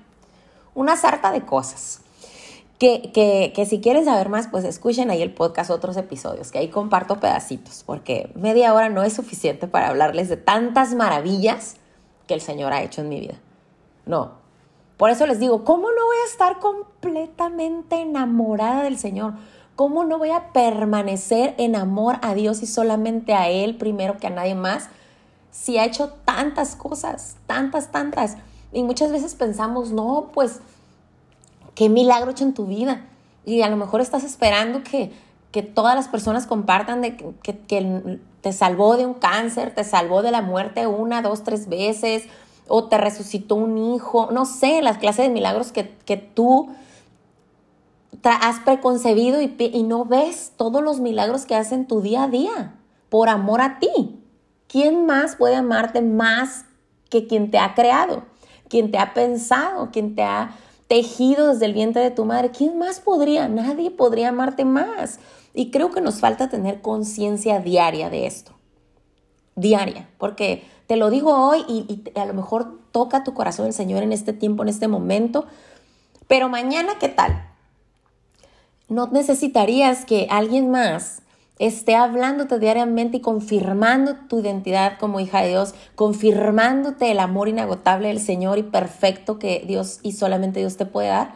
una 0.76 0.96
sarta 0.96 1.32
de 1.32 1.41
cosas. 1.41 2.00
Que, 2.80 3.65
si 3.65 3.80
quieren 3.80 4.04
saber 4.04 4.28
más, 4.28 4.50
pues 4.50 4.65
escuchen 4.65 5.10
ahí 5.10 5.22
el 5.22 5.34
podcast, 5.34 5.69
otros 5.69 5.96
episodios, 5.96 6.52
que 6.52 6.58
ahí 6.58 6.67
comparto 6.67 7.17
pedacitos, 7.17 7.84
porque 7.86 8.30
media 8.36 8.74
hora 8.74 8.89
no 8.89 9.04
es 9.04 9.13
suficiente 9.13 9.67
para 9.67 9.88
hablarles 9.88 10.28
de 10.28 10.36
tantas 10.36 10.93
maravillas 10.93 11.78
que 12.27 12.33
el 12.33 12.41
Señor 12.41 12.73
ha 12.73 12.83
hecho 12.83 13.01
en 13.01 13.09
mi 13.09 13.19
vida. 13.19 13.36
No, 14.05 14.31
Por 14.97 15.09
eso 15.09 15.25
les 15.25 15.39
digo, 15.39 15.63
¿cómo 15.63 15.89
no 15.89 16.05
voy 16.05 16.17
a 16.23 16.31
estar 16.31 16.59
completamente 16.59 18.01
enamorada 18.01 18.83
del 18.83 18.97
Señor? 18.97 19.33
¿Cómo 19.75 20.05
no 20.05 20.19
voy 20.19 20.29
a 20.29 20.53
permanecer 20.53 21.55
en 21.57 21.75
amor 21.75 22.19
a 22.21 22.36
Dios 22.36 22.62
y 22.62 22.67
solamente 22.67 23.33
a 23.33 23.49
Él 23.49 23.75
primero 23.75 24.17
que 24.17 24.27
a 24.27 24.29
nadie 24.29 24.53
más? 24.53 24.89
Si 25.51 25.77
ha 25.77 25.86
hecho 25.86 26.13
tantas 26.25 26.75
cosas, 26.75 27.38
tantas, 27.47 27.91
tantas. 27.91 28.38
Y 28.71 28.83
muchas 28.83 29.12
veces 29.12 29.33
pensamos, 29.33 29.91
no, 29.91 30.29
pues, 30.33 30.59
qué 31.73 31.89
milagro 31.89 32.31
hecho 32.31 32.43
en 32.43 32.53
tu 32.53 32.67
vida. 32.67 33.07
Y 33.45 33.62
a 33.62 33.69
lo 33.69 33.77
mejor 33.77 33.99
estás 33.99 34.23
esperando 34.23 34.83
que, 34.83 35.12
que 35.54 35.62
todas 35.62 35.96
las 35.96 36.08
personas 36.08 36.48
compartan 36.48 37.02
de 37.02 37.16
que, 37.16 37.54
te 38.42 38.52
salvó 38.52 38.98
de 38.98 39.06
un 39.06 39.13
cáncer, 39.13 39.74
te 39.74 39.84
salvó 39.84 40.24
de 40.24 40.32
la 40.32 40.42
muerte 40.42 40.88
una, 40.88 41.22
dos, 41.22 41.44
tres 41.44 41.70
veces, 41.70 42.24
o 42.68 42.86
te 42.86 42.98
resucitó 42.98 43.56
un 43.56 43.78
hijo, 43.78 44.30
no 44.32 44.46
sé, 44.46 44.82
las 44.82 44.98
clases 44.98 45.28
de 45.28 45.32
milagros 45.32 45.72
que, 45.72 45.96
que 46.06 46.18
tú 46.18 46.70
has 48.24 48.60
preconcebido 48.62 49.42
y, 49.42 49.56
y 49.60 49.84
no 49.84 50.06
ves 50.06 50.54
todos 50.58 50.82
los 50.82 51.00
milagros 51.00 51.46
que 51.46 51.56
hacen 51.56 51.88
tu 51.88 52.02
día 52.02 52.24
a 52.24 52.28
día 52.28 52.74
por 53.10 53.30
amor 53.30 53.62
a 53.62 53.78
ti. 53.78 54.20
¿Quién 54.68 55.06
más 55.06 55.36
puede 55.36 55.56
amarte 55.56 56.02
más 56.02 56.66
que 57.12 57.28
quien 57.28 57.52
te 57.52 57.60
ha 57.60 57.76
creado, 57.76 58.24
quien 58.70 58.89
te 58.89 58.98
ha 58.98 59.13
pensado, 59.13 59.92
quien 59.92 60.16
te 60.16 60.24
ha 60.24 60.56
tejido 60.88 61.50
desde 61.50 61.68
el 61.68 61.74
vientre 61.74 62.02
de 62.02 62.10
tu 62.10 62.26
madre? 62.26 62.50
¿Quién 62.50 62.80
más 62.80 63.00
podría? 63.00 63.48
Nadie 63.48 63.92
podría 63.92 64.30
amarte 64.30 64.66
más. 64.66 65.20
Y 65.54 65.72
creo 65.72 65.92
que 65.92 66.02
nos 66.02 66.20
falta 66.20 66.50
tener 66.50 66.82
conciencia 66.82 67.60
diaria 67.60 68.10
de 68.10 68.26
esto. 68.26 68.54
Diaria, 69.56 70.10
porque 70.18 70.63
te 70.88 70.96
lo 70.96 71.10
digo 71.10 71.48
hoy 71.48 71.63
y, 71.68 72.04
a 72.20 72.26
lo 72.26 72.34
mejor 72.34 72.80
toca 72.92 73.24
tu 73.24 73.34
corazón 73.34 73.68
el 73.68 73.74
Señor 73.74 74.04
en 74.04 74.12
este 74.12 74.34
tiempo, 74.34 74.63
en 74.63 74.70
este 74.70 74.88
momento, 74.88 75.46
pero 76.28 76.50
mañana, 76.50 76.94
¿qué 77.00 77.10
tal? 77.10 77.54
no 78.94 79.08
necesitarías 79.08 80.06
que 80.06 80.28
alguien 80.30 80.70
más 80.70 81.22
esté 81.60 81.96
hablándote 81.96 82.60
diariamente 82.60 83.18
y 83.18 83.22
confirmando 83.22 84.16
tu 84.28 84.39
identidad 84.39 84.98
como 85.00 85.20
hija 85.20 85.42
de 85.42 85.50
Dios, 85.50 85.74
confirmándote 85.96 87.12
el 87.12 87.20
amor 87.20 87.48
inagotable 87.48 88.10
del 88.10 88.20
Señor 88.20 88.58
y 88.58 88.63
perfecto 88.63 89.39
que 89.39 89.63
Dios 89.66 90.00
y 90.04 90.13
solamente 90.13 90.60
Dios 90.60 90.78
te 90.78 90.86
puede 90.86 91.10
dar, 91.10 91.36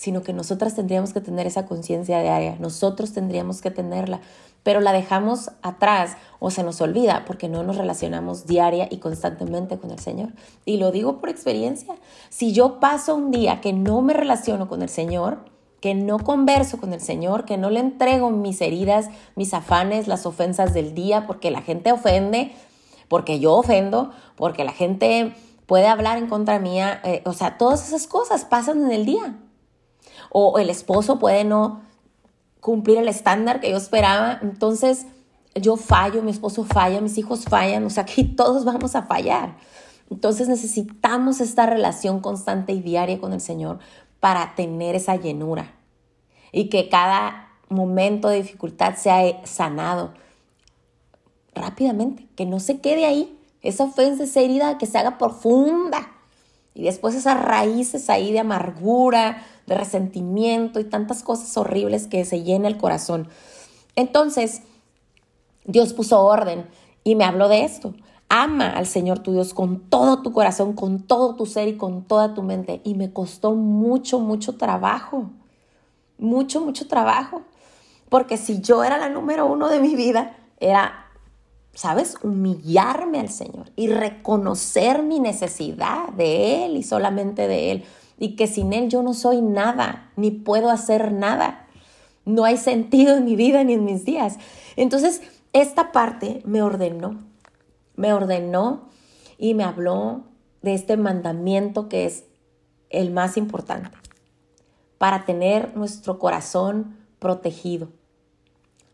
sino 0.00 0.22
que 0.22 0.32
nosotras 0.32 0.74
tendríamos 0.74 1.12
que 1.12 1.20
tener 1.20 1.46
esa 1.46 1.66
conciencia 1.66 2.22
diaria, 2.22 2.56
nosotros 2.58 3.12
tendríamos 3.12 3.60
que 3.60 3.70
tenerla, 3.70 4.22
pero 4.62 4.80
la 4.80 4.94
dejamos 4.94 5.50
atrás 5.60 6.16
o 6.38 6.50
se 6.50 6.62
nos 6.62 6.80
olvida 6.80 7.24
porque 7.26 7.50
no 7.50 7.64
nos 7.64 7.76
relacionamos 7.76 8.46
diaria 8.46 8.88
y 8.90 8.96
constantemente 8.96 9.76
con 9.76 9.90
el 9.90 9.98
Señor. 9.98 10.30
Y 10.64 10.78
lo 10.78 10.90
digo 10.90 11.18
por 11.18 11.28
experiencia, 11.28 11.96
si 12.30 12.54
yo 12.54 12.80
paso 12.80 13.14
un 13.14 13.30
día 13.30 13.60
que 13.60 13.74
no 13.74 14.00
me 14.00 14.14
relaciono 14.14 14.68
con 14.68 14.80
el 14.80 14.88
Señor, 14.88 15.44
que 15.82 15.94
no 15.94 16.18
converso 16.18 16.78
con 16.78 16.94
el 16.94 17.02
Señor, 17.02 17.44
que 17.44 17.58
no 17.58 17.68
le 17.68 17.80
entrego 17.80 18.30
mis 18.30 18.62
heridas, 18.62 19.10
mis 19.36 19.52
afanes, 19.52 20.08
las 20.08 20.24
ofensas 20.24 20.72
del 20.72 20.94
día, 20.94 21.26
porque 21.26 21.50
la 21.50 21.60
gente 21.60 21.92
ofende, 21.92 22.52
porque 23.08 23.38
yo 23.38 23.54
ofendo, 23.54 24.12
porque 24.36 24.64
la 24.64 24.72
gente 24.72 25.34
puede 25.66 25.88
hablar 25.88 26.16
en 26.16 26.26
contra 26.26 26.58
mía, 26.58 27.02
eh, 27.04 27.20
o 27.26 27.34
sea, 27.34 27.58
todas 27.58 27.86
esas 27.86 28.06
cosas 28.06 28.46
pasan 28.46 28.80
en 28.86 28.92
el 28.92 29.04
día. 29.04 29.36
O 30.30 30.58
el 30.58 30.70
esposo 30.70 31.18
puede 31.18 31.44
no 31.44 31.82
cumplir 32.60 32.98
el 32.98 33.08
estándar 33.08 33.60
que 33.60 33.70
yo 33.70 33.76
esperaba, 33.76 34.38
entonces 34.42 35.06
yo 35.54 35.76
fallo, 35.76 36.22
mi 36.22 36.30
esposo 36.30 36.64
falla, 36.64 37.00
mis 37.00 37.18
hijos 37.18 37.44
fallan, 37.44 37.84
o 37.84 37.90
sea, 37.90 38.04
aquí 38.04 38.24
todos 38.36 38.64
vamos 38.64 38.94
a 38.94 39.02
fallar. 39.02 39.56
Entonces 40.10 40.48
necesitamos 40.48 41.40
esta 41.40 41.66
relación 41.66 42.20
constante 42.20 42.72
y 42.72 42.80
diaria 42.80 43.20
con 43.20 43.32
el 43.32 43.40
Señor 43.40 43.78
para 44.18 44.54
tener 44.54 44.96
esa 44.96 45.16
llenura 45.16 45.72
y 46.52 46.68
que 46.68 46.88
cada 46.88 47.48
momento 47.68 48.28
de 48.28 48.42
dificultad 48.42 48.96
sea 48.96 49.46
sanado 49.46 50.12
rápidamente, 51.54 52.26
que 52.36 52.46
no 52.46 52.60
se 52.60 52.80
quede 52.80 53.06
ahí, 53.06 53.38
esa 53.62 53.84
ofensa, 53.84 54.24
esa 54.24 54.40
herida 54.40 54.78
que 54.78 54.86
se 54.86 54.98
haga 54.98 55.18
profunda 55.18 56.10
y 56.74 56.84
después 56.84 57.14
esas 57.14 57.40
raíces 57.40 58.10
ahí 58.10 58.32
de 58.32 58.40
amargura, 58.40 59.44
de 59.70 59.76
resentimiento 59.76 60.80
y 60.80 60.84
tantas 60.84 61.22
cosas 61.22 61.56
horribles 61.56 62.08
que 62.08 62.24
se 62.24 62.42
llena 62.42 62.66
el 62.66 62.76
corazón. 62.76 63.28
Entonces, 63.94 64.62
Dios 65.64 65.92
puso 65.92 66.20
orden 66.20 66.66
y 67.04 67.14
me 67.14 67.24
habló 67.24 67.48
de 67.48 67.64
esto. 67.64 67.94
Ama 68.28 68.70
al 68.70 68.86
Señor 68.86 69.20
tu 69.20 69.32
Dios 69.32 69.54
con 69.54 69.80
todo 69.88 70.22
tu 70.22 70.32
corazón, 70.32 70.72
con 70.72 71.02
todo 71.02 71.36
tu 71.36 71.46
ser 71.46 71.68
y 71.68 71.76
con 71.76 72.02
toda 72.02 72.34
tu 72.34 72.42
mente. 72.42 72.80
Y 72.82 72.94
me 72.94 73.12
costó 73.12 73.54
mucho, 73.54 74.18
mucho 74.18 74.56
trabajo. 74.56 75.30
Mucho, 76.18 76.60
mucho 76.60 76.88
trabajo. 76.88 77.42
Porque 78.08 78.36
si 78.36 78.60
yo 78.60 78.82
era 78.82 78.98
la 78.98 79.08
número 79.08 79.46
uno 79.46 79.68
de 79.68 79.78
mi 79.78 79.94
vida, 79.94 80.36
era, 80.58 81.06
¿sabes? 81.74 82.16
Humillarme 82.24 83.20
al 83.20 83.28
Señor 83.28 83.70
y 83.76 83.86
reconocer 83.86 85.04
mi 85.04 85.20
necesidad 85.20 86.08
de 86.10 86.66
Él 86.66 86.76
y 86.76 86.82
solamente 86.82 87.46
de 87.46 87.70
Él. 87.70 87.84
Y 88.20 88.36
que 88.36 88.46
sin 88.46 88.72
Él 88.72 88.88
yo 88.88 89.02
no 89.02 89.14
soy 89.14 89.42
nada, 89.42 90.12
ni 90.14 90.30
puedo 90.30 90.70
hacer 90.70 91.10
nada. 91.10 91.66
No 92.24 92.44
hay 92.44 92.56
sentido 92.56 93.16
en 93.16 93.24
mi 93.24 93.34
vida 93.34 93.64
ni 93.64 93.72
en 93.72 93.84
mis 93.84 94.04
días. 94.04 94.36
Entonces, 94.76 95.22
esta 95.52 95.90
parte 95.90 96.40
me 96.44 96.62
ordenó 96.62 97.18
me 98.00 98.14
ordenó 98.14 98.88
y 99.36 99.52
me 99.52 99.62
habló 99.62 100.24
de 100.62 100.72
este 100.72 100.96
mandamiento 100.96 101.90
que 101.90 102.06
es 102.06 102.24
el 102.88 103.10
más 103.10 103.36
importante 103.36 103.90
para 104.96 105.26
tener 105.26 105.76
nuestro 105.76 106.18
corazón 106.18 106.96
protegido. 107.18 107.88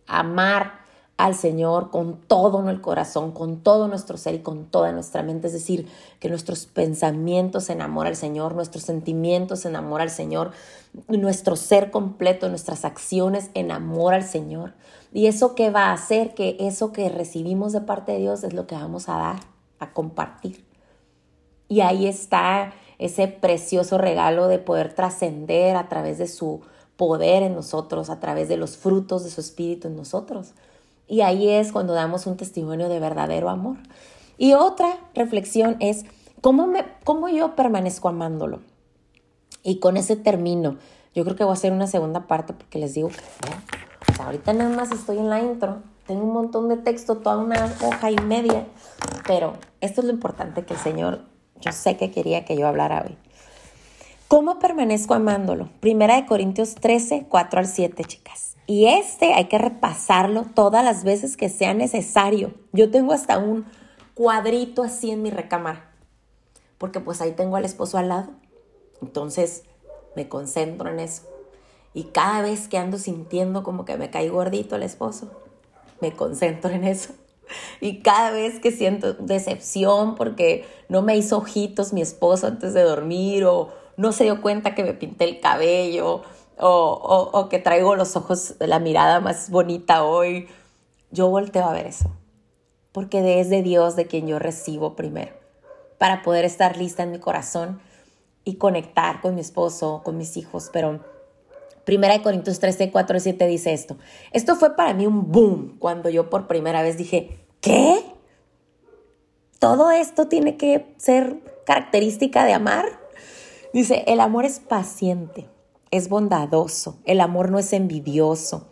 Amar 0.09 0.81
al 1.17 1.35
Señor 1.35 1.91
con 1.91 2.19
todo 2.21 2.69
el 2.69 2.81
corazón, 2.81 3.33
con 3.33 3.61
todo 3.61 3.89
nuestro 3.89 4.19
ser 4.19 4.35
y 4.35 4.39
con 4.41 4.67
toda 4.67 4.93
nuestra 4.93 5.23
mente. 5.23 5.47
Es 5.47 5.55
decir, 5.55 5.89
que 6.21 6.29
nuestros 6.29 6.67
pensamientos 6.67 7.71
enamoran 7.71 8.13
al 8.13 8.17
Señor, 8.17 8.55
nuestros 8.55 8.85
sentimientos 8.85 9.61
se 9.61 9.69
enamoran 9.69 10.09
al 10.09 10.15
Señor, 10.15 10.53
nuestro 11.09 11.57
ser 11.57 11.91
completo, 11.91 12.49
nuestras 12.49 12.85
acciones 12.85 13.51
enamoran 13.55 14.23
al 14.23 14.29
Señor. 14.29 14.75
¿Y 15.13 15.27
eso 15.27 15.55
que 15.55 15.71
va 15.71 15.87
a 15.87 15.93
hacer? 15.95 16.35
Que 16.35 16.57
eso 16.61 16.93
que 16.93 17.09
recibimos 17.09 17.73
de 17.73 17.81
parte 17.81 18.13
de 18.13 18.19
Dios 18.19 18.45
es 18.45 18.53
lo 18.53 18.67
que 18.67 18.75
vamos 18.75 19.09
a 19.09 19.17
dar, 19.17 19.41
a 19.79 19.93
compartir. 19.93 20.67
Y 21.69 21.81
ahí 21.81 22.07
está 22.07 22.75
ese 22.99 23.27
precioso 23.29 23.97
regalo 23.99 24.49
de 24.49 24.59
poder 24.59 24.95
trascender 24.95 25.77
a 25.77 25.89
través 25.89 26.19
de 26.19 26.27
su 26.27 26.61
poder 26.97 27.43
en 27.43 27.55
nosotros, 27.55 28.11
a 28.11 28.21
través 28.21 28.49
de 28.49 28.57
los 28.57 28.77
frutos 28.77 29.25
de 29.25 29.31
su 29.31 29.41
espíritu 29.41 29.89
en 29.89 29.97
nosotros. 29.97 30.53
Y 31.09 31.21
ahí 31.21 31.49
es 31.49 31.73
cuando 31.73 31.95
damos 31.95 32.27
un 32.27 32.37
testimonio 32.37 32.88
de 32.88 33.01
verdadero 33.01 33.49
amor. 33.49 33.77
Y 34.38 34.55
otra 34.55 34.99
reflexión 35.14 35.77
es, 35.81 36.05
¿cómo, 36.40 36.66
me, 36.66 36.85
cómo 37.05 37.29
yo 37.29 37.55
permanezco 37.55 38.09
amándolo? 38.09 38.61
Y 39.62 39.79
con 39.79 39.97
ese 39.97 40.16
término, 40.16 40.77
yo 41.14 41.25
creo 41.25 41.37
que 41.37 41.45
voy 41.45 41.53
a 41.53 41.55
hacer 41.55 41.73
una 41.73 41.87
segunda 41.87 42.27
parte 42.27 42.53
porque 42.53 42.79
les 42.79 42.95
digo 42.95 43.09
que 43.09 44.23
ahorita 44.23 44.53
nada 44.53 44.75
más 44.75 44.92
estoy 44.92 45.19
en 45.19 45.31
la 45.31 45.40
intro, 45.40 45.83
tengo 46.07 46.23
un 46.23 46.33
montón 46.33 46.69
de 46.69 46.77
texto, 46.77 47.16
toda 47.16 47.38
una 47.38 47.73
hoja 47.83 48.11
y 48.11 48.16
media, 48.16 48.66
pero 49.27 49.55
esto 49.81 50.01
es 50.01 50.07
lo 50.07 50.12
importante 50.12 50.64
que 50.64 50.75
el 50.75 50.81
Señor, 50.81 51.23
yo 51.61 51.73
sé 51.73 51.97
que 51.97 52.11
quería 52.11 52.45
que 52.45 52.57
yo 52.57 52.66
hablara 52.69 53.05
hoy. 53.07 53.16
¿Cómo 54.29 54.59
permanezco 54.59 55.14
amándolo? 55.14 55.69
Primera 55.81 56.16
de 56.16 56.27
Corintios 56.27 56.75
13, 56.75 57.27
4 57.29 57.61
al 57.61 57.66
7, 57.66 58.05
chicas. 58.05 58.56
Y 58.67 58.87
este 58.87 59.35
hay 59.35 59.45
que 59.45 59.59
repasarlo 59.59 60.45
todas 60.55 60.85
las 60.85 61.05
veces 61.05 61.37
que 61.37 61.49
sea 61.49 61.73
necesario. 61.73 62.53
Yo 62.73 62.91
tengo 62.91 63.13
hasta 63.13 63.39
un 63.39 63.65
cuadrito 64.15 64.83
así 64.83 65.11
en 65.11 65.23
mi 65.23 65.31
recámara, 65.31 65.91
porque 66.79 67.01
pues 67.01 67.21
ahí 67.21 67.33
tengo 67.33 67.57
al 67.57 67.65
esposo 67.65 67.99
al 67.99 68.09
lado. 68.09 68.31
Entonces 69.01 69.63
me 70.17 70.29
concentro 70.29 70.91
en 70.91 70.99
eso. 70.99 71.23
Y 71.95 72.05
cada 72.05 72.43
vez 72.43 72.69
que 72.69 72.79
ando 72.79 72.99
sintiendo 72.99 73.63
como 73.63 73.85
que 73.85 73.97
me 73.97 74.11
cae 74.11 74.29
gordito 74.29 74.77
el 74.77 74.83
esposo, 74.83 75.31
me 76.01 76.13
concentro 76.13 76.71
en 76.71 76.85
eso. 76.85 77.15
Y 77.81 78.01
cada 78.01 78.33
vez 78.33 78.59
que 78.59 78.73
siento 78.73 79.15
decepción 79.15 80.17
porque 80.17 80.65
no 80.89 81.03
me 81.03 81.17
hizo 81.17 81.39
ojitos 81.39 81.93
mi 81.93 82.03
esposo 82.03 82.49
antes 82.49 82.75
de 82.75 82.83
dormir 82.83 83.45
o 83.45 83.69
no 83.97 84.13
se 84.13 84.25
dio 84.25 84.43
cuenta 84.43 84.75
que 84.75 84.83
me 84.83 84.93
pinté 84.93 85.25
el 85.25 85.41
cabello 85.41 86.23
o, 86.59 87.47
que 87.51 87.59
traigo 87.59 87.97
los 87.97 88.16
ojos, 88.16 88.55
la 88.61 88.79
mirada 88.79 89.21
más 89.21 89.51
bonita 89.51 90.05
hoy, 90.05 90.49
yo 91.11 91.29
volteo 91.29 91.64
a 91.64 91.73
ver 91.73 91.87
eso. 91.87 92.11
Porque 92.92 93.40
es 93.40 93.51
de 93.51 93.62
Dios 93.62 93.97
de 93.97 94.07
quien 94.07 94.27
yo 94.27 94.38
recibo 94.38 94.97
primero, 94.97 95.35
para 95.99 96.23
poder 96.23 96.45
estar 96.45 96.77
lista 96.77 97.03
en 97.03 97.12
mi 97.12 97.19
corazón 97.19 97.81
y 98.45 98.57
conectar 98.57 99.21
con 99.21 99.35
mi 99.35 99.40
esposo, 99.40 100.03
con 100.05 100.16
mis 100.16 100.37
hijos. 100.37 100.71
Pero 100.73 101.01
Primera 101.87 102.14
de 102.14 102.23
Corintios 102.23 102.59
13, 102.59 102.90
4 102.90 103.16
y 103.16 103.21
7 103.21 103.47
dice 103.47 103.73
esto. 103.73 103.97
Esto 104.33 104.57
fue 104.57 104.75
para 104.75 104.92
mí 104.92 105.07
un 105.07 105.31
boom 105.31 105.77
cuando 105.79 106.11
yo 106.11 106.29
por 106.29 106.49
primera 106.49 106.83
vez 106.83 106.99
dije, 106.99 107.38
¿qué? 107.61 108.03
¿Todo 109.61 109.92
esto 109.92 110.27
tiene 110.27 110.57
que 110.57 110.92
ser 110.97 111.37
característica 111.64 112.45
de 112.45 112.55
amar? 112.55 112.87
Dice, 113.73 114.03
el 114.09 114.19
amor 114.19 114.45
es 114.45 114.59
paciente, 114.59 115.47
es 115.97 116.09
bondadoso, 116.09 116.99
el 117.05 117.21
amor 117.21 117.51
no 117.51 117.59
es 117.59 117.73
envidioso. 117.73 118.69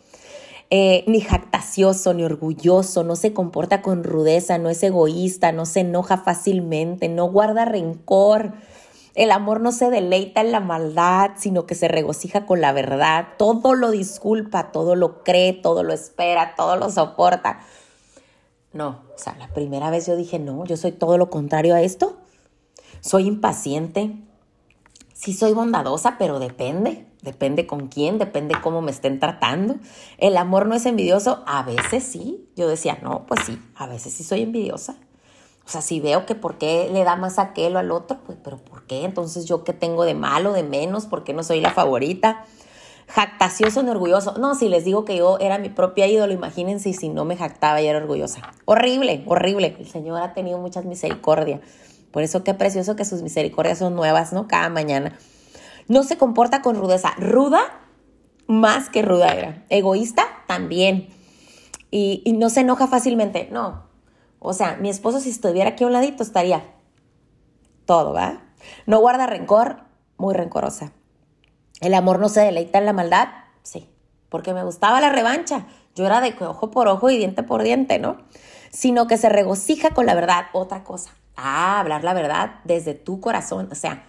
Eh, 0.71 1.05
ni 1.07 1.21
jactacioso, 1.21 2.15
ni 2.15 2.25
orgulloso, 2.25 3.05
no 3.05 3.17
se 3.17 3.33
comporta 3.33 3.83
con 3.83 4.03
rudeza, 4.03 4.59
no 4.59 4.71
es 4.71 4.83
egoísta, 4.83 5.53
no 5.53 5.67
se 5.67 5.81
enoja 5.81 6.17
fácilmente, 6.17 7.09
no 7.09 7.27
guarda 7.27 7.65
rencor. 7.65 8.55
El 9.15 9.31
amor 9.31 9.61
no 9.61 9.71
se 9.71 9.91
deleita 9.91 10.41
en 10.41 10.51
la 10.51 10.61
maldad, 10.61 11.33
sino 11.37 11.67
que 11.67 11.77
se 11.77 11.87
regocija 11.87 12.47
con 12.47 12.61
la 12.61 12.73
verdad. 12.73 13.29
Todo 13.39 13.75
lo 13.75 13.91
disculpa, 13.93 14.73
todo 14.73 14.97
lo 14.97 15.23
cree, 15.23 15.53
todo 15.53 15.85
lo 15.85 15.93
espera, 15.93 16.55
todo 16.57 16.77
lo 16.77 16.91
soporta. 16.91 17.61
No, 18.73 19.03
o 19.15 19.19
sea, 19.19 19.37
la 19.39 19.49
primera 19.49 19.91
vez 19.91 20.07
yo 20.07 20.17
dije, 20.17 20.41
no, 20.41 20.65
yo 20.65 20.77
soy 20.77 20.91
todo 20.91 21.19
lo 21.19 21.31
contrario 21.31 21.77
a 21.77 21.83
esto. 21.83 22.17
Soy 23.01 23.29
impaciente. 23.29 24.17
Sí 25.13 25.33
soy 25.33 25.53
bondadosa, 25.53 26.17
pero 26.19 26.41
depende. 26.41 27.07
Depende 27.25 27.67
con 27.67 27.89
quién, 27.89 28.19
depende 28.19 28.55
cómo 28.63 28.83
me 28.83 28.91
estén 28.91 29.19
tratando. 29.19 29.77
El 30.19 30.37
amor 30.37 30.67
no 30.67 30.75
es 30.75 30.85
envidioso, 30.85 31.43
a 31.47 31.63
veces 31.63 32.05
sí. 32.05 32.51
Yo 32.55 32.69
decía, 32.69 32.99
no, 33.03 33.25
pues 33.27 33.41
sí, 33.47 33.59
a 33.77 33.87
veces 33.87 34.13
sí 34.13 34.25
soy 34.25 34.43
envidiosa. 34.43 34.97
O 35.67 35.71
sea, 35.71 35.81
si 35.81 36.01
veo 36.01 36.27
que 36.27 36.35
por 36.35 36.59
qué 36.59 36.91
le 36.93 37.03
da 37.03 37.17
más 37.17 37.39
a 37.39 37.43
aquel 37.43 37.77
o 37.77 37.79
al 37.79 37.93
otro, 37.93 38.19
pues, 38.27 38.37
pero 38.45 38.59
¿por 38.59 38.83
qué? 38.83 39.07
Entonces 39.07 39.47
yo 39.47 39.65
qué 39.65 39.73
tengo 39.73 40.05
de 40.05 40.13
malo, 40.13 40.53
de 40.53 40.65
menos, 40.65 41.07
¿por 41.07 41.25
qué 41.25 41.33
no 41.33 41.43
soy 41.43 41.63
la 41.63 41.71
favorita? 41.71 42.45
Jactacioso 43.09 43.83
ni 43.83 43.89
orgulloso. 43.89 44.37
No, 44.37 44.55
si 44.55 44.69
les 44.69 44.85
digo 44.85 45.07
que 45.07 45.17
yo 45.17 45.39
era 45.39 45.57
mi 45.57 45.71
propia 45.71 46.07
ídolo, 46.07 46.35
imagínense 46.35 46.93
si 46.93 47.09
no 47.09 47.25
me 47.25 47.39
jactaba 47.39 47.81
y 47.81 47.87
era 47.87 48.01
orgullosa. 48.01 48.53
Horrible, 48.67 49.25
horrible. 49.27 49.77
El 49.79 49.89
Señor 49.89 50.21
ha 50.21 50.35
tenido 50.35 50.59
muchas 50.59 50.85
misericordia. 50.85 51.63
Por 52.11 52.23
eso 52.23 52.45
qué 52.45 52.53
precioso 52.53 52.97
que 52.97 53.07
sus 53.07 53.23
misericordias 53.23 53.79
son 53.79 53.95
nuevas, 53.97 54.35
¿no? 54.35 54.47
Cada 54.47 54.69
mañana. 54.69 55.17
No 55.88 56.03
se 56.03 56.16
comporta 56.16 56.62
con 56.62 56.77
rudeza. 56.77 57.14
Ruda, 57.18 57.61
más 58.47 58.88
que 58.88 59.03
ruda 59.03 59.33
era. 59.33 59.64
Egoísta, 59.68 60.27
también. 60.47 61.09
Y, 61.90 62.23
no 62.37 62.51
se 62.51 62.61
enoja 62.61 62.87
fácilmente. 62.87 63.49
No. 63.51 63.85
O 64.38 64.53
sea, 64.53 64.77
mi 64.77 64.90
esposo 64.90 65.20
si 65.20 65.31
estuviera 65.31 65.70
aquí 65.70 65.85
a 65.85 65.87
un 65.87 65.92
ladito 65.92 66.23
estaría 66.23 66.64
todo, 67.87 68.12
¿va? 68.12 68.42
No 68.87 68.99
guarda 68.99 69.27
rencor, 69.27 69.83
muy 70.16 70.35
rencorosa. 70.35 70.92
El 71.81 71.94
amor 71.94 72.18
no 72.18 72.29
se 72.29 72.40
deleita 72.40 72.79
en 72.79 72.87
la 72.87 72.92
maldad, 72.92 73.29
sí, 73.62 73.88
porque 74.29 74.55
me 74.55 74.64
gustaba 74.64 75.01
la 75.01 75.11
revancha. 75.11 75.66
Yo 75.94 76.07
era 76.07 76.20
de 76.20 76.35
ojo 76.40 76.70
por 76.70 76.88
ojo 76.88 77.11
y 77.11 77.18
diente 77.18 77.42
por 77.42 77.62
diente, 77.62 77.99
¿no? 77.99 78.18
Sino 78.70 79.07
que 79.07 79.16
se 79.16 79.29
regocija 79.29 79.90
con 79.90 80.07
la 80.07 80.14
verdad, 80.14 80.47
otra 80.53 80.83
cosa. 80.83 81.11
Ah, 81.37 81.81
hablar 81.81 82.05
la 82.05 82.14
verdad 82.14 82.57
desde 82.64 82.94
tu 82.94 83.20
corazón, 83.20 83.68
o 83.70 83.75
sea, 83.75 84.05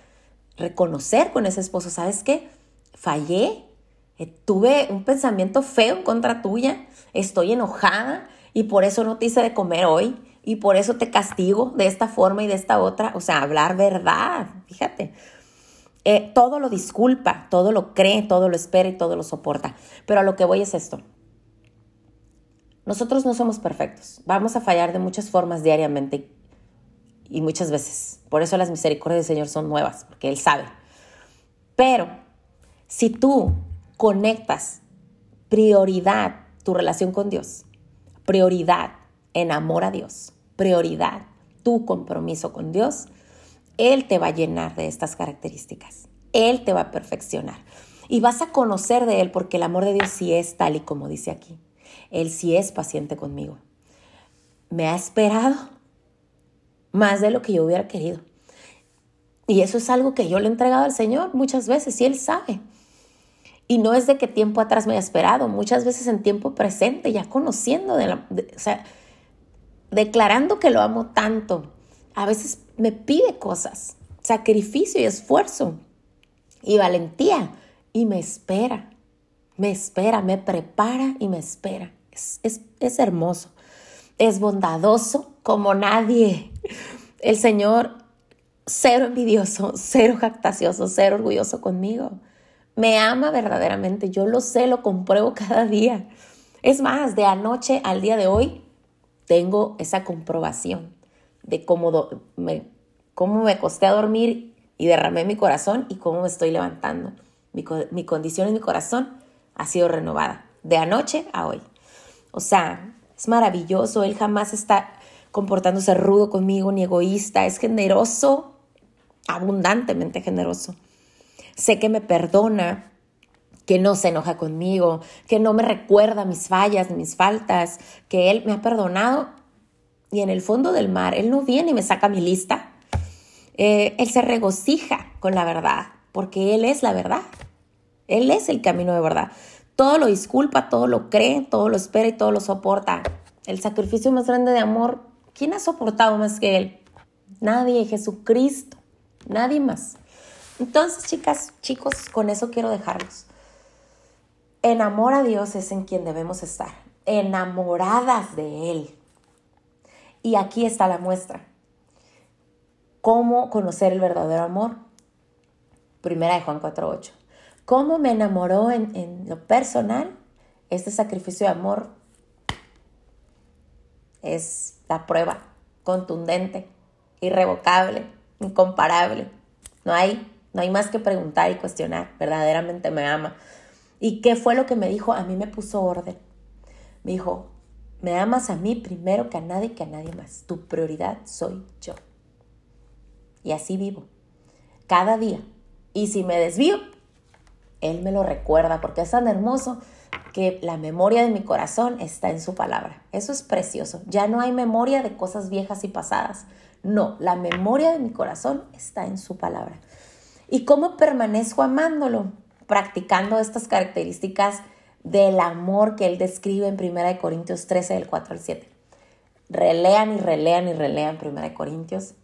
reconocer 0.57 1.31
con 1.31 1.45
ese 1.45 1.61
esposo, 1.61 1.89
¿sabes 1.89 2.23
qué? 2.23 2.49
Fallé, 2.93 3.65
eh, 4.17 4.33
tuve 4.45 4.87
un 4.89 5.03
pensamiento 5.03 5.61
feo 5.61 5.97
en 5.97 6.03
contra 6.03 6.41
tuya, 6.41 6.87
estoy 7.13 7.51
enojada 7.51 8.29
y 8.53 8.63
por 8.63 8.83
eso 8.83 9.03
no 9.03 9.17
te 9.17 9.25
hice 9.25 9.41
de 9.41 9.53
comer 9.53 9.85
hoy 9.85 10.15
y 10.43 10.57
por 10.57 10.77
eso 10.77 10.95
te 10.95 11.09
castigo 11.09 11.73
de 11.75 11.87
esta 11.87 12.07
forma 12.07 12.43
y 12.43 12.47
de 12.47 12.53
esta 12.53 12.79
otra. 12.79 13.11
O 13.15 13.19
sea, 13.19 13.41
hablar 13.41 13.75
verdad, 13.75 14.47
fíjate. 14.67 15.13
Eh, 16.05 16.31
todo 16.35 16.59
lo 16.59 16.69
disculpa, 16.69 17.47
todo 17.49 17.71
lo 17.71 17.95
cree, 17.95 18.21
todo 18.21 18.47
lo 18.47 18.55
espera 18.55 18.87
y 18.87 18.97
todo 18.97 19.15
lo 19.15 19.23
soporta. 19.23 19.75
Pero 20.05 20.19
a 20.19 20.23
lo 20.23 20.35
que 20.35 20.45
voy 20.45 20.61
es 20.61 20.75
esto. 20.75 21.01
Nosotros 22.85 23.25
no 23.25 23.33
somos 23.33 23.57
perfectos. 23.57 24.21
Vamos 24.25 24.55
a 24.55 24.61
fallar 24.61 24.93
de 24.93 24.99
muchas 24.99 25.31
formas 25.31 25.63
diariamente 25.63 26.34
y 27.29 27.41
muchas 27.41 27.71
veces. 27.71 28.19
Por 28.29 28.41
eso 28.41 28.57
las 28.57 28.69
misericordias 28.69 29.27
del 29.27 29.35
Señor 29.35 29.47
son 29.47 29.69
nuevas, 29.69 30.05
porque 30.05 30.29
Él 30.29 30.37
sabe. 30.37 30.65
Pero 31.75 32.07
si 32.87 33.09
tú 33.09 33.53
conectas 33.97 34.81
prioridad, 35.49 36.45
tu 36.63 36.73
relación 36.73 37.11
con 37.11 37.29
Dios, 37.29 37.65
prioridad 38.25 38.93
en 39.33 39.51
amor 39.51 39.83
a 39.83 39.91
Dios, 39.91 40.33
prioridad 40.55 41.23
tu 41.63 41.85
compromiso 41.85 42.53
con 42.53 42.71
Dios, 42.71 43.07
Él 43.77 44.07
te 44.07 44.19
va 44.19 44.27
a 44.27 44.35
llenar 44.35 44.75
de 44.75 44.87
estas 44.87 45.15
características. 45.15 46.07
Él 46.31 46.63
te 46.63 46.73
va 46.73 46.81
a 46.81 46.91
perfeccionar. 46.91 47.57
Y 48.07 48.19
vas 48.19 48.41
a 48.41 48.51
conocer 48.51 49.05
de 49.05 49.21
Él 49.21 49.31
porque 49.31 49.57
el 49.57 49.63
amor 49.63 49.83
de 49.83 49.93
Dios 49.93 50.09
sí 50.09 50.33
es 50.33 50.57
tal 50.57 50.75
y 50.75 50.81
como 50.81 51.07
dice 51.07 51.31
aquí. 51.31 51.57
Él 52.11 52.29
sí 52.29 52.55
es 52.55 52.71
paciente 52.71 53.17
conmigo. 53.17 53.57
Me 54.69 54.87
ha 54.87 54.95
esperado 54.95 55.55
más 56.95 57.21
de 57.21 57.29
lo 57.29 57.41
que 57.41 57.53
yo 57.53 57.65
hubiera 57.65 57.87
querido. 57.87 58.19
Y 59.47 59.61
eso 59.61 59.77
es 59.77 59.89
algo 59.89 60.15
que 60.15 60.27
yo 60.27 60.39
le 60.39 60.47
he 60.47 60.51
entregado 60.51 60.85
al 60.85 60.91
Señor 60.91 61.35
muchas 61.35 61.67
veces 61.67 61.99
y 62.01 62.05
Él 62.05 62.17
sabe. 62.17 62.59
Y 63.67 63.77
no 63.79 63.93
es 63.93 64.07
de 64.07 64.17
que 64.17 64.27
tiempo 64.27 64.61
atrás 64.61 64.87
me 64.87 64.93
haya 64.93 64.99
esperado, 64.99 65.47
muchas 65.47 65.85
veces 65.85 66.07
en 66.07 66.21
tiempo 66.21 66.55
presente, 66.55 67.11
ya 67.11 67.25
conociendo, 67.25 67.95
de 67.95 68.07
la, 68.07 68.27
o 68.55 68.59
sea, 68.59 68.83
declarando 69.91 70.59
que 70.59 70.69
lo 70.69 70.81
amo 70.81 71.07
tanto. 71.07 71.71
A 72.13 72.25
veces 72.25 72.59
me 72.77 72.91
pide 72.91 73.37
cosas, 73.39 73.97
sacrificio 74.21 75.01
y 75.01 75.05
esfuerzo 75.05 75.75
y 76.61 76.77
valentía 76.77 77.51
y 77.91 78.05
me 78.05 78.19
espera, 78.19 78.91
me 79.57 79.71
espera, 79.71 80.21
me 80.21 80.37
prepara 80.37 81.15
y 81.19 81.27
me 81.27 81.39
espera. 81.39 81.91
Es, 82.11 82.39
es, 82.43 82.61
es 82.79 82.99
hermoso, 82.99 83.49
es 84.17 84.39
bondadoso 84.39 85.31
como 85.43 85.73
nadie. 85.73 86.51
El 87.19 87.37
Señor, 87.37 87.97
cero 88.65 89.05
envidioso, 89.05 89.73
cero 89.75 90.17
jactacioso, 90.19 90.87
cero 90.87 91.15
orgulloso 91.15 91.61
conmigo. 91.61 92.11
Me 92.75 92.99
ama 92.99 93.31
verdaderamente, 93.31 94.09
yo 94.09 94.25
lo 94.25 94.41
sé, 94.41 94.67
lo 94.67 94.81
compruebo 94.81 95.33
cada 95.33 95.65
día. 95.65 96.07
Es 96.61 96.81
más, 96.81 97.15
de 97.15 97.25
anoche 97.25 97.81
al 97.83 98.01
día 98.01 98.17
de 98.17 98.27
hoy 98.27 98.63
tengo 99.25 99.75
esa 99.79 100.03
comprobación 100.03 100.93
de 101.43 101.63
cómo 101.63 102.09
me, 102.35 102.67
cómo 103.13 103.45
costé 103.59 103.85
a 103.85 103.91
dormir 103.91 104.55
y 104.77 104.87
derramé 104.87 105.25
mi 105.25 105.35
corazón 105.35 105.85
y 105.89 105.95
cómo 105.95 106.21
me 106.21 106.27
estoy 106.27 106.51
levantando. 106.51 107.13
Mi, 107.53 107.63
mi 107.91 108.03
condición 108.03 108.47
en 108.47 108.55
mi 108.55 108.59
corazón 108.59 109.17
ha 109.55 109.65
sido 109.65 109.87
renovada 109.87 110.45
de 110.63 110.77
anoche 110.77 111.27
a 111.31 111.47
hoy. 111.47 111.61
O 112.31 112.39
sea, 112.39 112.95
es 113.17 113.27
maravilloso, 113.27 114.03
Él 114.03 114.17
jamás 114.17 114.53
está 114.53 114.94
comportándose 115.35 115.93
rudo 115.95 116.29
conmigo 116.29 116.71
ni 116.71 116.83
egoísta, 116.83 117.45
es 117.45 117.57
generoso, 117.57 118.53
abundantemente 119.27 120.21
generoso. 120.21 120.75
Sé 121.57 121.77
que 121.77 121.89
me 121.89 121.99
perdona, 121.99 122.89
que 123.65 123.77
no 123.77 123.95
se 123.95 124.07
enoja 124.07 124.37
conmigo, 124.37 125.01
que 125.27 125.41
no 125.41 125.51
me 125.51 125.61
recuerda 125.61 126.23
mis 126.23 126.47
fallas 126.47 126.89
mis 126.89 127.17
faltas, 127.17 127.79
que 128.07 128.31
Él 128.31 128.43
me 128.45 128.53
ha 128.53 128.61
perdonado 128.61 129.27
y 130.09 130.21
en 130.21 130.29
el 130.29 130.39
fondo 130.39 130.71
del 130.71 130.87
mar, 130.87 131.13
Él 131.13 131.29
no 131.29 131.41
viene 131.41 131.71
y 131.71 131.73
me 131.73 131.83
saca 131.83 132.07
mi 132.07 132.21
lista. 132.21 132.71
Eh, 133.57 133.93
él 133.97 134.09
se 134.09 134.21
regocija 134.21 135.11
con 135.19 135.35
la 135.35 135.43
verdad, 135.43 135.87
porque 136.13 136.55
Él 136.55 136.63
es 136.63 136.81
la 136.81 136.93
verdad. 136.93 137.23
Él 138.07 138.31
es 138.31 138.47
el 138.47 138.61
camino 138.61 138.93
de 138.93 139.01
verdad. 139.01 139.33
Todo 139.75 139.97
lo 139.97 140.05
disculpa, 140.05 140.69
todo 140.69 140.87
lo 140.87 141.09
cree, 141.09 141.41
todo 141.41 141.67
lo 141.67 141.75
espera 141.75 142.07
y 142.07 142.13
todo 142.13 142.31
lo 142.31 142.39
soporta. 142.39 143.03
El 143.45 143.59
sacrificio 143.59 144.13
más 144.13 144.27
grande 144.27 144.53
de 144.53 144.59
amor 144.59 145.13
¿Quién 145.35 145.53
ha 145.53 145.59
soportado 145.59 146.17
más 146.17 146.39
que 146.39 146.55
Él? 146.55 146.79
Nadie, 147.41 147.83
Jesucristo, 147.85 148.77
nadie 149.27 149.59
más. 149.59 149.97
Entonces, 150.59 151.03
chicas, 151.03 151.51
chicos, 151.61 152.07
con 152.09 152.29
eso 152.29 152.51
quiero 152.51 152.69
dejarlos. 152.69 153.25
En 154.61 154.81
amor 154.81 155.13
a 155.13 155.23
Dios 155.23 155.53
es 155.55 155.73
en 155.73 155.83
quien 155.83 156.05
debemos 156.05 156.41
estar, 156.41 156.69
enamoradas 157.05 158.37
de 158.37 158.71
Él. 158.71 158.95
Y 160.23 160.35
aquí 160.35 160.65
está 160.65 160.87
la 160.87 160.99
muestra. 160.99 161.45
¿Cómo 163.01 163.49
conocer 163.49 163.91
el 163.91 163.99
verdadero 163.99 164.43
amor? 164.43 164.77
Primera 165.99 166.35
de 166.35 166.41
Juan 166.43 166.61
4.8. 166.61 167.11
¿Cómo 167.65 167.99
me 167.99 168.11
enamoró 168.11 168.71
en, 168.71 168.95
en 168.95 169.27
lo 169.27 169.45
personal? 169.45 170.15
Este 170.69 170.91
sacrificio 170.91 171.45
de 171.45 171.51
amor 171.51 171.89
es 174.25 174.79
la 174.89 175.05
prueba 175.05 175.39
contundente, 175.83 176.67
irrevocable, 177.21 178.05
incomparable. 178.39 179.29
No 179.85 179.93
hay, 179.93 180.29
no 180.53 180.61
hay 180.61 180.69
más 180.69 180.87
que 180.87 180.99
preguntar 180.99 181.51
y 181.51 181.55
cuestionar. 181.55 182.09
Verdaderamente 182.19 182.91
me 182.91 183.05
ama. 183.05 183.35
¿Y 183.99 184.21
qué 184.21 184.35
fue 184.35 184.55
lo 184.55 184.65
que 184.65 184.75
me 184.75 184.89
dijo? 184.89 185.13
A 185.13 185.23
mí 185.23 185.35
me 185.35 185.47
puso 185.47 185.81
orden. 185.81 186.17
Me 187.03 187.11
dijo, 187.13 187.47
me 188.01 188.19
amas 188.19 188.49
a 188.49 188.55
mí 188.55 188.75
primero 188.75 189.29
que 189.29 189.37
a 189.37 189.41
nadie, 189.41 189.73
que 189.73 189.83
a 189.83 189.87
nadie 189.87 190.11
más. 190.13 190.43
Tu 190.47 190.61
prioridad 190.67 191.19
soy 191.25 191.63
yo. 191.81 191.93
Y 193.43 193.51
así 193.51 193.77
vivo. 193.77 194.03
Cada 194.87 195.17
día. 195.17 195.39
Y 195.93 196.07
si 196.07 196.23
me 196.23 196.37
desvío, 196.37 196.77
Él 197.81 198.01
me 198.01 198.11
lo 198.11 198.23
recuerda 198.23 198.81
porque 198.81 199.01
es 199.01 199.11
tan 199.11 199.27
hermoso 199.27 199.81
que 200.35 200.59
la 200.61 200.75
memoria 200.75 201.21
de 201.21 201.29
mi 201.29 201.43
corazón 201.43 202.01
está 202.01 202.29
en 202.29 202.41
su 202.41 202.55
palabra. 202.55 203.01
Eso 203.13 203.31
es 203.31 203.41
precioso. 203.41 204.01
Ya 204.05 204.27
no 204.27 204.41
hay 204.41 204.51
memoria 204.51 205.01
de 205.01 205.15
cosas 205.15 205.49
viejas 205.49 205.85
y 205.85 205.87
pasadas. 205.87 206.45
No, 206.83 207.15
la 207.19 207.37
memoria 207.37 207.93
de 207.93 207.99
mi 207.99 208.09
corazón 208.09 208.65
está 208.73 209.05
en 209.05 209.17
su 209.17 209.37
palabra. 209.37 209.79
¿Y 210.49 210.65
cómo 210.65 210.97
permanezco 210.97 211.63
amándolo? 211.63 212.33
Practicando 212.67 213.39
estas 213.39 213.69
características 213.69 214.59
del 215.05 215.39
amor 215.39 215.95
que 215.95 216.05
él 216.05 216.17
describe 216.17 216.67
en 216.67 216.75
1 216.77 217.17
Corintios 217.21 217.65
13, 217.67 217.93
del 217.93 218.07
4 218.07 218.33
al 218.33 218.39
7. 218.39 218.69
Relean 219.47 220.15
y 220.15 220.17
relean 220.17 220.67
y 220.67 220.73
relean 220.73 221.17
1 221.23 221.53
Corintios 221.53 222.15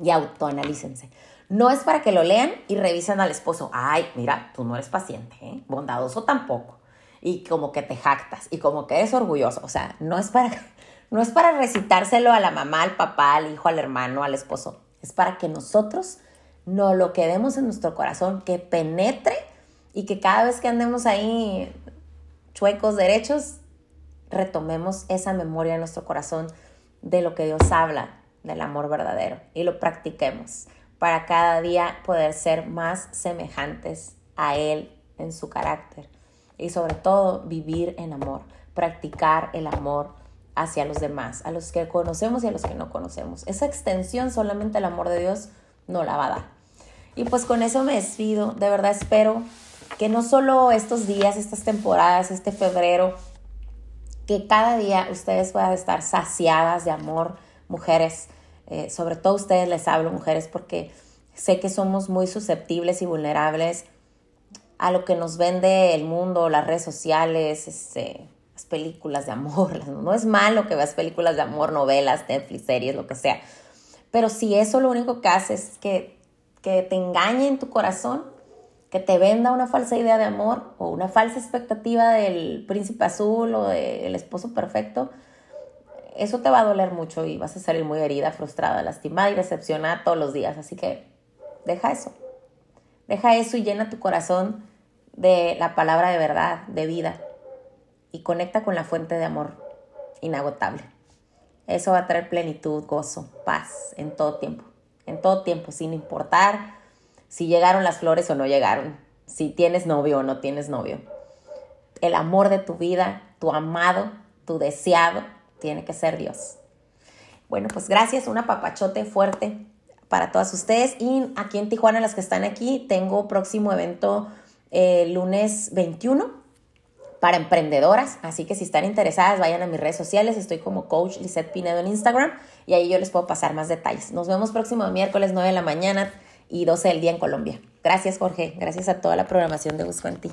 y 0.00 0.10
autoanalícense. 0.10 1.10
No 1.48 1.68
es 1.70 1.80
para 1.80 2.00
que 2.00 2.12
lo 2.12 2.22
lean 2.22 2.52
y 2.68 2.76
revisen 2.76 3.18
al 3.18 3.32
esposo. 3.32 3.70
Ay, 3.72 4.06
mira, 4.14 4.52
tú 4.54 4.62
no 4.62 4.76
eres 4.76 4.88
paciente, 4.88 5.36
¿eh? 5.42 5.64
bondadoso 5.66 6.22
tampoco. 6.22 6.77
Y 7.20 7.44
como 7.44 7.72
que 7.72 7.82
te 7.82 7.96
jactas 7.96 8.48
y 8.50 8.58
como 8.58 8.86
que 8.86 8.98
eres 8.98 9.14
orgulloso. 9.14 9.60
O 9.64 9.68
sea, 9.68 9.96
no 10.00 10.18
es 10.18 10.28
para, 10.28 10.50
no 11.10 11.20
es 11.20 11.30
para 11.30 11.52
recitárselo 11.52 12.32
a 12.32 12.40
la 12.40 12.50
mamá, 12.50 12.82
al 12.82 12.96
papá, 12.96 13.36
al 13.36 13.52
hijo, 13.52 13.68
al 13.68 13.78
hermano, 13.78 14.24
al 14.24 14.34
esposo. 14.34 14.80
Es 15.02 15.12
para 15.12 15.38
que 15.38 15.48
nosotros 15.48 16.18
no 16.66 16.94
lo 16.94 17.12
quedemos 17.12 17.56
en 17.56 17.64
nuestro 17.64 17.94
corazón, 17.94 18.42
que 18.42 18.58
penetre 18.58 19.34
y 19.94 20.04
que 20.04 20.20
cada 20.20 20.44
vez 20.44 20.60
que 20.60 20.68
andemos 20.68 21.06
ahí 21.06 21.74
chuecos 22.52 22.96
derechos, 22.96 23.56
retomemos 24.30 25.06
esa 25.08 25.32
memoria 25.32 25.74
en 25.74 25.80
nuestro 25.80 26.04
corazón 26.04 26.48
de 27.02 27.22
lo 27.22 27.34
que 27.34 27.46
Dios 27.46 27.72
habla, 27.72 28.20
del 28.42 28.60
amor 28.60 28.88
verdadero, 28.88 29.40
y 29.54 29.62
lo 29.62 29.80
practiquemos 29.80 30.66
para 30.98 31.26
cada 31.26 31.60
día 31.60 31.98
poder 32.04 32.32
ser 32.32 32.66
más 32.66 33.08
semejantes 33.12 34.16
a 34.36 34.56
Él 34.56 34.92
en 35.16 35.32
su 35.32 35.48
carácter 35.48 36.17
y 36.58 36.70
sobre 36.70 36.94
todo 36.94 37.44
vivir 37.44 37.94
en 37.98 38.12
amor, 38.12 38.42
practicar 38.74 39.50
el 39.52 39.66
amor 39.66 40.10
hacia 40.54 40.84
los 40.84 40.98
demás, 40.98 41.42
a 41.44 41.52
los 41.52 41.70
que 41.70 41.88
conocemos 41.88 42.42
y 42.42 42.48
a 42.48 42.50
los 42.50 42.62
que 42.62 42.74
no 42.74 42.90
conocemos. 42.90 43.46
Esa 43.46 43.66
extensión 43.66 44.32
solamente 44.32 44.78
el 44.78 44.84
amor 44.84 45.08
de 45.08 45.20
Dios 45.20 45.48
no 45.86 46.02
la 46.02 46.16
va 46.16 46.26
a 46.26 46.30
dar. 46.30 46.44
Y 47.14 47.24
pues 47.24 47.44
con 47.44 47.62
eso 47.62 47.84
me 47.84 47.94
despido. 47.94 48.52
De 48.52 48.68
verdad 48.68 48.90
espero 48.90 49.42
que 49.98 50.08
no 50.08 50.22
solo 50.22 50.72
estos 50.72 51.06
días, 51.06 51.36
estas 51.36 51.62
temporadas, 51.62 52.30
este 52.30 52.52
febrero, 52.52 53.14
que 54.26 54.46
cada 54.46 54.76
día 54.76 55.08
ustedes 55.10 55.52
puedan 55.52 55.72
estar 55.72 56.02
saciadas 56.02 56.84
de 56.84 56.90
amor, 56.90 57.36
mujeres. 57.68 58.28
Eh, 58.66 58.90
sobre 58.90 59.16
todo 59.16 59.34
ustedes 59.34 59.68
les 59.68 59.88
hablo, 59.88 60.12
mujeres, 60.12 60.48
porque 60.48 60.92
sé 61.34 61.60
que 61.60 61.70
somos 61.70 62.08
muy 62.08 62.26
susceptibles 62.26 63.00
y 63.00 63.06
vulnerables 63.06 63.84
a 64.78 64.92
lo 64.92 65.04
que 65.04 65.16
nos 65.16 65.36
vende 65.36 65.94
el 65.94 66.04
mundo, 66.04 66.48
las 66.48 66.66
redes 66.66 66.84
sociales, 66.84 67.66
este, 67.66 68.28
las 68.54 68.64
películas 68.64 69.26
de 69.26 69.32
amor. 69.32 69.86
No 69.88 70.14
es 70.14 70.24
malo 70.24 70.66
que 70.66 70.76
veas 70.76 70.94
películas 70.94 71.36
de 71.36 71.42
amor, 71.42 71.72
novelas, 71.72 72.24
Netflix, 72.28 72.64
series, 72.64 72.94
lo 72.94 73.06
que 73.06 73.14
sea. 73.14 73.40
Pero 74.10 74.28
si 74.28 74.54
eso 74.54 74.80
lo 74.80 74.90
único 74.90 75.20
que 75.20 75.28
hace 75.28 75.54
es 75.54 75.78
que, 75.80 76.16
que 76.62 76.82
te 76.82 76.96
engañe 76.96 77.48
en 77.48 77.58
tu 77.58 77.68
corazón, 77.68 78.24
que 78.90 79.00
te 79.00 79.18
venda 79.18 79.52
una 79.52 79.66
falsa 79.66 79.98
idea 79.98 80.16
de 80.16 80.24
amor 80.24 80.74
o 80.78 80.88
una 80.88 81.08
falsa 81.08 81.38
expectativa 81.38 82.12
del 82.12 82.64
príncipe 82.66 83.04
azul 83.04 83.54
o 83.54 83.64
del 83.64 84.14
esposo 84.14 84.54
perfecto, 84.54 85.10
eso 86.16 86.40
te 86.40 86.50
va 86.50 86.60
a 86.60 86.64
doler 86.64 86.92
mucho 86.92 87.24
y 87.24 87.36
vas 87.36 87.56
a 87.56 87.60
salir 87.60 87.84
muy 87.84 87.98
herida, 87.98 88.32
frustrada, 88.32 88.82
lastimada 88.82 89.30
y 89.30 89.34
decepcionada 89.34 90.02
todos 90.04 90.16
los 90.16 90.32
días. 90.32 90.56
Así 90.56 90.74
que 90.74 91.06
deja 91.64 91.92
eso. 91.92 92.12
Deja 93.08 93.36
eso 93.36 93.56
y 93.56 93.64
llena 93.64 93.90
tu 93.90 93.98
corazón 93.98 94.64
de 95.14 95.56
la 95.58 95.74
palabra 95.74 96.10
de 96.10 96.18
verdad, 96.18 96.66
de 96.68 96.86
vida. 96.86 97.20
Y 98.12 98.22
conecta 98.22 98.62
con 98.62 98.74
la 98.74 98.84
fuente 98.84 99.16
de 99.16 99.24
amor 99.24 99.54
inagotable. 100.20 100.82
Eso 101.66 101.92
va 101.92 101.98
a 101.98 102.06
traer 102.06 102.28
plenitud, 102.28 102.84
gozo, 102.86 103.28
paz 103.44 103.94
en 103.96 104.14
todo 104.14 104.38
tiempo. 104.38 104.64
En 105.06 105.20
todo 105.20 105.42
tiempo, 105.42 105.72
sin 105.72 105.92
importar 105.92 106.78
si 107.28 107.46
llegaron 107.46 107.84
las 107.84 107.98
flores 107.98 108.30
o 108.30 108.34
no 108.34 108.46
llegaron, 108.46 108.98
si 109.26 109.50
tienes 109.50 109.86
novio 109.86 110.18
o 110.18 110.22
no 110.22 110.40
tienes 110.40 110.68
novio. 110.68 111.00
El 112.00 112.14
amor 112.14 112.48
de 112.48 112.58
tu 112.58 112.74
vida, 112.74 113.22
tu 113.38 113.52
amado, 113.52 114.12
tu 114.46 114.58
deseado, 114.58 115.22
tiene 115.60 115.84
que 115.84 115.92
ser 115.92 116.16
Dios. 116.16 116.56
Bueno, 117.48 117.68
pues 117.72 117.88
gracias, 117.88 118.28
una 118.28 118.46
papachote 118.46 119.04
fuerte 119.04 119.66
para 120.08 120.32
todas 120.32 120.52
ustedes. 120.54 120.96
Y 120.98 121.32
aquí 121.36 121.58
en 121.58 121.68
Tijuana, 121.68 122.00
las 122.00 122.14
que 122.14 122.20
están 122.20 122.44
aquí, 122.44 122.86
tengo 122.88 123.28
próximo 123.28 123.72
evento 123.72 124.28
el 124.70 125.14
lunes 125.14 125.70
21 125.72 126.30
para 127.20 127.36
emprendedoras. 127.36 128.18
Así 128.22 128.44
que 128.44 128.54
si 128.54 128.64
están 128.64 128.84
interesadas, 128.84 129.40
vayan 129.40 129.62
a 129.62 129.66
mis 129.66 129.80
redes 129.80 129.96
sociales. 129.96 130.36
Estoy 130.36 130.58
como 130.58 130.86
Coach 130.86 131.18
Lisette 131.18 131.52
Pinedo 131.52 131.78
en 131.80 131.86
Instagram 131.88 132.32
y 132.66 132.74
ahí 132.74 132.88
yo 132.88 132.98
les 132.98 133.10
puedo 133.10 133.26
pasar 133.26 133.54
más 133.54 133.68
detalles. 133.68 134.12
Nos 134.12 134.28
vemos 134.28 134.50
próximo 134.50 134.86
miércoles 134.88 135.32
9 135.32 135.48
de 135.48 135.54
la 135.54 135.62
mañana 135.62 136.12
y 136.48 136.64
12 136.64 136.88
del 136.88 137.00
día 137.00 137.10
en 137.10 137.18
Colombia. 137.18 137.60
Gracias, 137.82 138.18
Jorge. 138.18 138.54
Gracias 138.58 138.88
a 138.88 139.00
toda 139.00 139.16
la 139.16 139.26
programación 139.26 139.76
de 139.76 139.84
Busco 139.84 140.08
en 140.08 140.16
Ti. 140.16 140.32